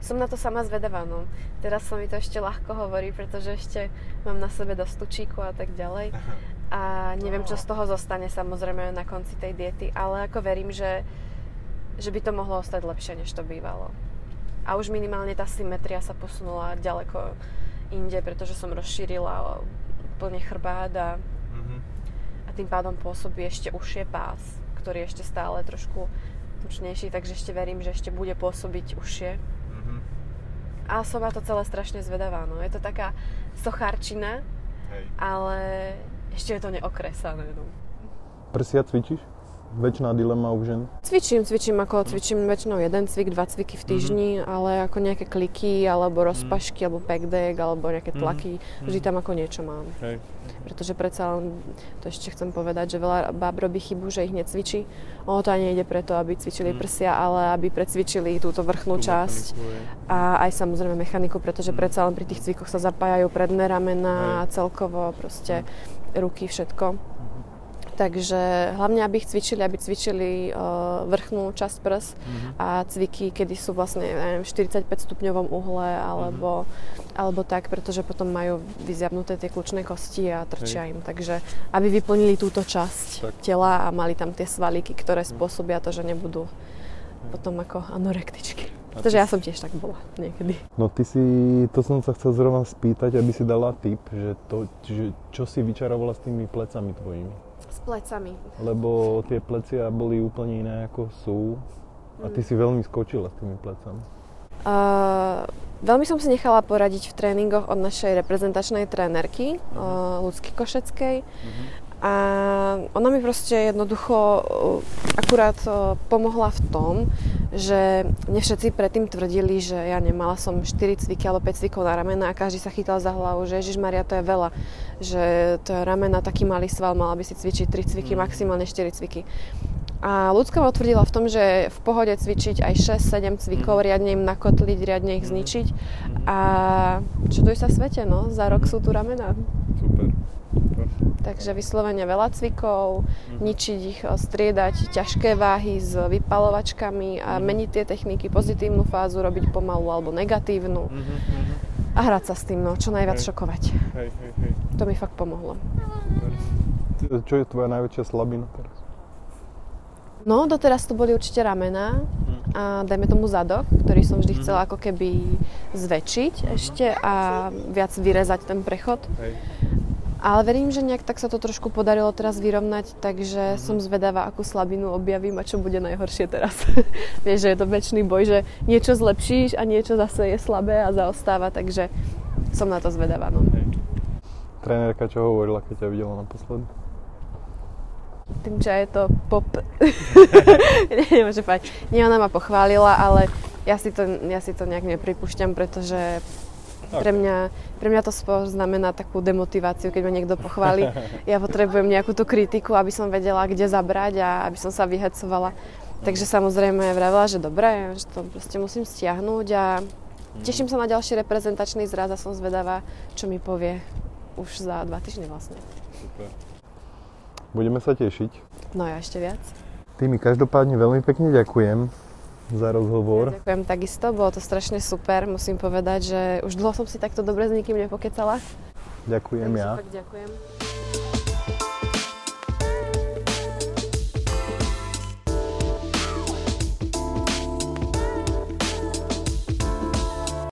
som 0.00 0.16
na 0.16 0.24
to 0.24 0.40
sama 0.40 0.64
zvedavá, 0.64 1.04
no. 1.04 1.28
Teraz 1.60 1.84
sa 1.84 2.00
mi 2.00 2.08
to 2.08 2.16
ešte 2.16 2.40
ľahko 2.40 2.72
hovorí, 2.72 3.12
pretože 3.12 3.52
ešte 3.52 3.80
mám 4.24 4.40
na 4.40 4.48
sebe 4.48 4.72
dosť 4.72 5.04
tučíku 5.04 5.44
a 5.44 5.52
tak 5.52 5.76
ďalej. 5.76 6.16
a 6.70 7.12
neviem, 7.18 7.42
čo 7.42 7.58
z 7.58 7.66
toho 7.66 7.82
zostane 7.82 8.30
samozrejme 8.30 8.94
na 8.94 9.02
konci 9.02 9.34
tej 9.34 9.58
diety, 9.58 9.90
ale 9.90 10.30
ako 10.30 10.38
verím, 10.38 10.70
že, 10.70 11.02
že 11.98 12.14
by 12.14 12.22
to 12.22 12.30
mohlo 12.30 12.62
ostať 12.62 12.86
lepšie, 12.86 13.18
než 13.18 13.34
to 13.34 13.42
bývalo. 13.42 13.90
A 14.62 14.78
už 14.78 14.94
minimálne 14.94 15.34
tá 15.34 15.50
symetria 15.50 15.98
sa 15.98 16.14
posunula 16.14 16.78
ďaleko 16.78 17.34
inde, 17.90 18.22
pretože 18.22 18.54
som 18.54 18.70
rozšírila 18.70 19.66
plne 20.22 20.38
chrbát 20.38 20.94
a, 20.94 21.10
mm-hmm. 21.18 21.78
a 22.46 22.50
tým 22.54 22.68
pádom 22.70 22.94
pôsobí 22.94 23.42
ešte 23.42 23.74
užšie 23.74 24.06
pás, 24.06 24.38
ktorý 24.78 25.02
je 25.02 25.08
ešte 25.10 25.24
stále 25.26 25.66
trošku 25.66 26.06
tučnejší, 26.62 27.10
takže 27.10 27.34
ešte 27.34 27.50
verím, 27.50 27.82
že 27.82 27.90
ešte 27.90 28.14
bude 28.14 28.36
pôsobiť 28.38 28.94
užšie. 28.94 29.30
Mm-hmm. 29.42 29.98
A 30.86 31.02
som 31.02 31.24
na 31.24 31.34
to 31.34 31.42
celé 31.42 31.66
strašne 31.66 31.98
zvedavá. 32.04 32.46
No. 32.46 32.62
Je 32.62 32.70
to 32.70 32.78
taká 32.78 33.16
sochárčina, 33.58 34.44
Hej. 34.92 35.04
ale 35.18 35.58
ešte 36.34 36.56
je 36.56 36.60
to 36.60 36.70
neokresané. 36.70 37.46
No. 37.54 37.64
Prsia 38.50 38.82
cvičíš? 38.82 39.20
väčšiná 39.78 40.10
dilema 40.18 40.50
u 40.50 40.64
žen? 40.66 40.90
Cvičím, 41.06 41.46
cvičím 41.46 41.78
ako 41.78 42.10
cvičím 42.10 42.42
väčšinou 42.50 42.82
jeden 42.82 43.06
cvik, 43.06 43.30
dva 43.30 43.46
cviky 43.46 43.78
v 43.78 43.84
týždni, 43.86 44.30
mm-hmm. 44.38 44.50
ale 44.50 44.70
ako 44.90 44.98
nejaké 44.98 45.24
kliky, 45.30 45.86
alebo 45.86 46.26
rozpašky, 46.26 46.82
mm-hmm. 46.82 46.88
alebo 46.90 47.06
backdeck, 47.06 47.54
alebo 47.54 47.84
nejaké 47.86 48.10
mhm. 48.10 48.18
tlaky, 48.18 48.52
mm-hmm. 48.58 48.86
vždy 48.90 48.98
tam 48.98 49.14
ako 49.22 49.30
niečo 49.38 49.60
mám. 49.62 49.86
Hej. 50.02 50.18
Pretože 50.60 50.92
predsa 50.92 51.38
len, 51.38 51.56
to 52.04 52.12
ešte 52.12 52.34
chcem 52.34 52.52
povedať, 52.52 52.98
že 52.98 52.98
veľa 53.00 53.32
báb 53.32 53.64
robí 53.64 53.80
chybu, 53.80 54.12
že 54.12 54.28
ich 54.28 54.34
necvičí. 54.34 54.84
Ono 55.24 55.40
to 55.40 55.48
ani 55.54 55.72
nejde 55.72 55.88
preto, 55.88 56.18
aby 56.18 56.36
cvičili 56.36 56.74
mm-hmm. 56.74 56.82
prsia, 56.82 57.16
ale 57.16 57.54
aby 57.54 57.70
precvičili 57.70 58.42
túto 58.42 58.60
vrchnú 58.66 58.98
Tú 59.00 59.06
časť 59.06 59.54
a 60.10 60.42
aj 60.42 60.50
samozrejme 60.50 60.98
mechaniku, 60.98 61.38
pretože 61.38 61.70
mm-hmm. 61.70 61.80
predsa 61.80 62.04
len 62.04 62.18
pri 62.18 62.26
tých 62.26 62.42
cvikoch 62.42 62.68
sa 62.68 62.82
zapájajú 62.82 63.30
predné 63.30 63.70
ramena, 63.70 64.42
a 64.42 64.48
celkovo 64.50 65.14
proste 65.16 65.62
mm-hmm. 65.62 65.99
Ruky, 66.16 66.48
všetko. 66.48 66.98
Takže 68.00 68.72
hlavne, 68.80 69.04
aby 69.04 69.20
ich 69.20 69.28
cvičili, 69.28 69.60
aby 69.60 69.76
cvičili 69.76 70.30
uh, 70.56 71.04
vrchnú 71.04 71.52
časť 71.52 71.76
prs 71.84 72.16
mm-hmm. 72.16 72.50
a 72.56 72.88
cviky, 72.88 73.28
kedy 73.28 73.52
sú 73.52 73.76
vlastne 73.76 74.08
neviem, 74.08 74.40
v 74.40 74.48
45 74.48 74.88
stupňovom 74.88 75.52
uhle 75.52 76.00
alebo, 76.00 76.64
mm-hmm. 76.64 77.20
alebo 77.20 77.44
tak, 77.44 77.68
pretože 77.68 78.00
potom 78.00 78.32
majú 78.32 78.64
vyziabnuté 78.88 79.36
tie 79.36 79.52
kľúčne 79.52 79.84
kosti 79.84 80.32
a 80.32 80.48
trčia 80.48 80.88
Hej. 80.88 80.96
im. 80.96 80.98
Takže 81.04 81.44
aby 81.76 82.00
vyplnili 82.00 82.40
túto 82.40 82.64
časť 82.64 83.08
tak. 83.20 83.36
tela 83.44 83.84
a 83.84 83.92
mali 83.92 84.16
tam 84.16 84.32
tie 84.32 84.48
svalíky, 84.48 84.96
ktoré 84.96 85.20
mhm. 85.20 85.36
spôsobia 85.36 85.76
to, 85.84 85.92
že 85.92 86.00
nebudú 86.00 86.48
potom 87.28 87.60
ako 87.60 87.84
anorektičky. 87.92 88.79
Pretože 88.90 89.16
ja 89.16 89.26
som 89.30 89.38
tiež 89.38 89.58
tak 89.62 89.70
bola 89.78 89.94
niekedy. 90.18 90.58
No 90.74 90.90
ty 90.90 91.06
si, 91.06 91.22
to 91.70 91.80
som 91.86 92.02
sa 92.02 92.10
chcel 92.14 92.34
zrovna 92.34 92.66
spýtať, 92.66 93.14
aby 93.16 93.30
si 93.30 93.46
dala 93.46 93.70
tip, 93.78 94.02
že, 94.10 94.34
to, 94.50 94.66
že 94.82 95.14
čo 95.30 95.46
si 95.46 95.62
vyčarovala 95.62 96.14
s 96.14 96.20
tými 96.26 96.50
plecami 96.50 96.90
tvojimi? 96.98 97.34
S 97.70 97.78
plecami. 97.86 98.34
Lebo 98.58 99.22
tie 99.30 99.38
plecia 99.38 99.86
boli 99.94 100.18
úplne 100.18 100.66
iné 100.66 100.76
ako 100.90 101.02
sú. 101.22 101.40
A 102.20 102.28
ty 102.28 102.42
mm. 102.42 102.46
si 102.50 102.54
veľmi 102.58 102.82
skočila 102.84 103.30
s 103.30 103.36
tými 103.38 103.56
plecami. 103.62 104.02
Uh, 104.60 105.48
veľmi 105.80 106.04
som 106.04 106.20
si 106.20 106.28
nechala 106.28 106.60
poradiť 106.60 107.08
v 107.08 107.16
tréningoch 107.16 107.64
od 107.72 107.80
našej 107.80 108.12
reprezentačnej 108.20 108.84
trénerky, 108.84 109.56
uh-huh. 109.56 110.20
uh, 110.20 110.26
Lucky 110.28 110.52
Košeckej. 110.52 111.24
Uh-huh. 111.24 111.64
A 112.00 112.12
ona 112.96 113.08
mi 113.12 113.20
proste 113.20 113.72
jednoducho 113.72 114.16
uh, 114.16 115.20
akurát 115.20 115.56
uh, 115.68 116.00
pomohla 116.08 116.48
v 116.48 116.60
tom, 116.72 116.94
že 117.52 118.08
mne 118.24 118.40
všetci 118.40 118.72
predtým 118.72 119.04
tvrdili, 119.04 119.60
že 119.60 119.76
ja 119.76 120.00
nemala 120.00 120.40
som 120.40 120.64
4 120.64 120.72
cviky 120.96 121.28
alebo 121.28 121.44
5 121.44 121.60
cvikov 121.60 121.84
na 121.84 121.98
ramena 121.98 122.32
a 122.32 122.38
každý 122.38 122.56
sa 122.56 122.72
chytal 122.72 123.04
za 123.04 123.12
hlavu, 123.12 123.44
že 123.44 123.60
Ježiš 123.60 123.76
Maria 123.76 124.06
to 124.06 124.16
je 124.16 124.24
veľa 124.24 124.48
že 125.00 125.56
to 125.64 125.72
je 125.72 125.82
ramena 125.82 126.20
taký 126.20 126.44
malý 126.44 126.68
sval, 126.68 126.92
mala 126.92 127.16
by 127.16 127.24
si 127.24 127.32
cvičiť 127.32 127.72
3 127.72 127.90
cviky, 127.96 128.12
mm. 128.14 128.20
maximálne 128.20 128.68
4 128.68 128.92
cviky. 128.92 129.24
A 130.00 130.32
ľudská 130.32 130.64
ma 130.64 130.72
tvrdila 130.72 131.04
v 131.04 131.12
tom, 131.12 131.24
že 131.28 131.68
v 131.68 131.78
pohode 131.84 132.12
cvičiť 132.12 132.64
aj 132.64 133.00
6-7 133.00 133.40
cvikov, 133.40 133.80
mm. 133.80 133.84
riadne 133.84 134.10
im 134.12 134.22
nakotliť, 134.28 134.78
riadne 134.84 135.16
ich 135.16 135.24
mm. 135.24 135.32
zničiť. 135.32 135.66
A 136.28 136.38
čuduj 137.32 137.56
sa 137.56 137.72
svete, 137.72 138.04
no, 138.04 138.28
za 138.28 138.52
rok 138.52 138.68
sú 138.68 138.78
tu 138.84 138.92
ramena. 138.92 139.32
Super. 139.80 140.12
Takže 141.20 141.52
vyslovene 141.52 142.08
veľa 142.08 142.32
cvikov, 142.32 143.04
mm. 143.04 143.38
ničiť 143.44 143.80
ich, 143.92 144.00
striedať 144.02 144.88
ťažké 144.88 145.36
váhy 145.36 145.76
s 145.76 145.92
vypalovačkami 145.92 147.20
a 147.20 147.36
meniť 147.36 147.68
tie 147.68 147.84
techniky, 147.84 148.32
pozitívnu 148.32 148.88
fázu 148.88 149.20
robiť 149.20 149.52
pomalu 149.52 149.88
alebo 149.92 150.10
negatívnu. 150.16 150.88
Mm-hmm 150.88 151.70
a 151.94 152.00
hrať 152.06 152.24
sa 152.30 152.34
s 152.38 152.46
tým, 152.46 152.62
no, 152.62 152.78
čo 152.78 152.94
najviac 152.94 153.18
hej. 153.18 153.26
šokovať. 153.30 153.62
Hej, 153.98 154.08
hej, 154.14 154.32
hej. 154.46 154.52
To 154.78 154.86
mi 154.86 154.94
fakt 154.94 155.18
pomohlo. 155.18 155.58
Čo 157.00 157.34
je 157.42 157.44
tvoja 157.48 157.66
najväčšia 157.66 158.04
slabina 158.06 158.46
teraz? 158.54 158.76
No, 160.28 160.44
doteraz 160.44 160.84
to 160.84 160.92
boli 160.92 161.16
určite 161.16 161.40
ramena 161.40 161.96
hm. 161.96 162.40
a 162.52 162.62
dajme 162.84 163.08
tomu 163.08 163.24
zadok, 163.26 163.64
ktorý 163.72 164.02
som 164.04 164.20
vždy 164.20 164.34
hm. 164.36 164.40
chcela 164.44 164.68
ako 164.68 164.76
keby 164.78 165.40
zväčšiť 165.74 166.34
ešte 166.54 166.92
a 166.92 167.48
viac 167.72 167.90
vyrezať 167.96 168.40
ten 168.46 168.60
prechod. 168.62 169.00
Hej. 169.18 169.34
Ale 170.20 170.44
verím, 170.44 170.68
že 170.68 170.84
nejak 170.84 171.00
tak 171.00 171.16
sa 171.16 171.32
to 171.32 171.40
trošku 171.40 171.72
podarilo 171.72 172.12
teraz 172.12 172.36
vyrovnať, 172.36 173.00
takže 173.00 173.56
mm-hmm. 173.56 173.64
som 173.64 173.80
zvedavá, 173.80 174.28
akú 174.28 174.44
slabinu 174.44 174.92
objavím 174.92 175.40
a 175.40 175.48
čo 175.48 175.56
bude 175.56 175.80
najhoršie 175.80 176.28
teraz. 176.28 176.60
Vieš, 177.26 177.48
že 177.48 177.50
je 177.52 177.58
to 177.58 177.66
väčší 177.66 178.04
boj, 178.04 178.22
že 178.28 178.38
niečo 178.68 178.92
zlepšíš 178.92 179.56
a 179.56 179.64
niečo 179.64 179.96
zase 179.96 180.36
je 180.36 180.38
slabé 180.38 180.84
a 180.84 180.92
zaostáva, 180.92 181.48
takže 181.48 181.88
som 182.52 182.68
na 182.68 182.84
to 182.84 182.92
zvedavá. 182.92 183.32
No. 183.32 183.40
Trénerka 184.60 185.08
čo 185.08 185.24
hovorila, 185.24 185.64
keď 185.64 185.84
ťa 185.84 185.88
videla 185.88 186.20
naposledy? 186.20 186.68
Tým, 188.44 188.62
že 188.62 188.72
je 188.84 188.88
to 188.92 189.02
pop. 189.32 189.48
Nemôže 191.10 191.42
fať. 191.42 191.66
Nie, 191.88 192.04
ona 192.04 192.20
ma 192.20 192.28
pochválila, 192.28 193.00
ale 193.00 193.32
ja 193.64 193.80
si 193.80 193.88
to, 193.88 194.04
ja 194.28 194.40
si 194.44 194.52
to 194.52 194.68
nejak 194.68 194.84
nepripúšťam, 194.84 195.56
pretože 195.56 196.20
Okay. 196.90 197.06
Pre, 197.06 197.12
mňa, 197.14 197.36
pre 197.78 197.88
mňa 197.88 198.02
to 198.02 198.10
spôr 198.10 198.50
znamená 198.50 198.90
takú 198.90 199.22
demotiváciu, 199.22 199.94
keď 199.94 200.02
ma 200.02 200.10
niekto 200.10 200.34
pochváli. 200.34 200.90
Ja 201.30 201.38
potrebujem 201.38 201.86
nejakú 201.86 202.10
tú 202.10 202.26
kritiku, 202.26 202.74
aby 202.74 202.90
som 202.90 203.06
vedela, 203.14 203.46
kde 203.46 203.70
zabrať 203.70 204.18
a 204.18 204.28
aby 204.50 204.58
som 204.58 204.74
sa 204.74 204.90
vyhecovala. 204.90 205.54
Takže 206.02 206.26
samozrejme 206.26 206.96
vravila, 206.96 207.30
že 207.30 207.38
dobre, 207.38 207.94
že 207.94 208.08
to 208.10 208.26
proste 208.26 208.56
musím 208.58 208.82
stiahnuť 208.82 209.46
a 209.54 209.64
teším 210.42 210.66
sa 210.66 210.80
na 210.80 210.90
ďalší 210.90 211.22
reprezentačný 211.22 211.86
zraz 211.86 212.10
a 212.10 212.18
som 212.18 212.34
zvedavá, 212.34 212.82
čo 213.14 213.30
mi 213.30 213.38
povie 213.38 213.78
už 214.34 214.64
za 214.64 214.82
dva 214.88 214.98
týždne 214.98 215.28
vlastne. 215.30 215.60
Super. 215.94 216.26
Budeme 217.54 217.78
sa 217.78 217.94
tešiť. 217.94 218.30
No 218.74 218.88
ja 218.88 218.98
ešte 218.98 219.22
viac. 219.22 219.42
Ty 220.00 220.08
mi 220.08 220.16
každopádne 220.16 220.80
veľmi 220.80 221.04
pekne 221.04 221.30
ďakujem 221.30 222.09
za 222.56 222.68
rozhovor. 222.74 223.34
Ja 223.34 223.42
ďakujem 223.42 223.62
takisto, 223.66 224.06
bolo 224.10 224.30
to 224.34 224.40
strašne 224.42 224.82
super. 224.82 225.26
Musím 225.30 225.56
povedať, 225.56 226.00
že 226.10 226.20
už 226.42 226.58
dlho 226.58 226.72
som 226.74 226.86
si 226.86 226.98
takto 226.98 227.22
dobre 227.22 227.46
s 227.46 227.52
nikým 227.54 227.78
nepokecala. 227.78 228.42
Ďakujem 229.08 229.50
Takže 229.54 229.62
ja. 229.62 229.72
ďakujem. 230.02 230.79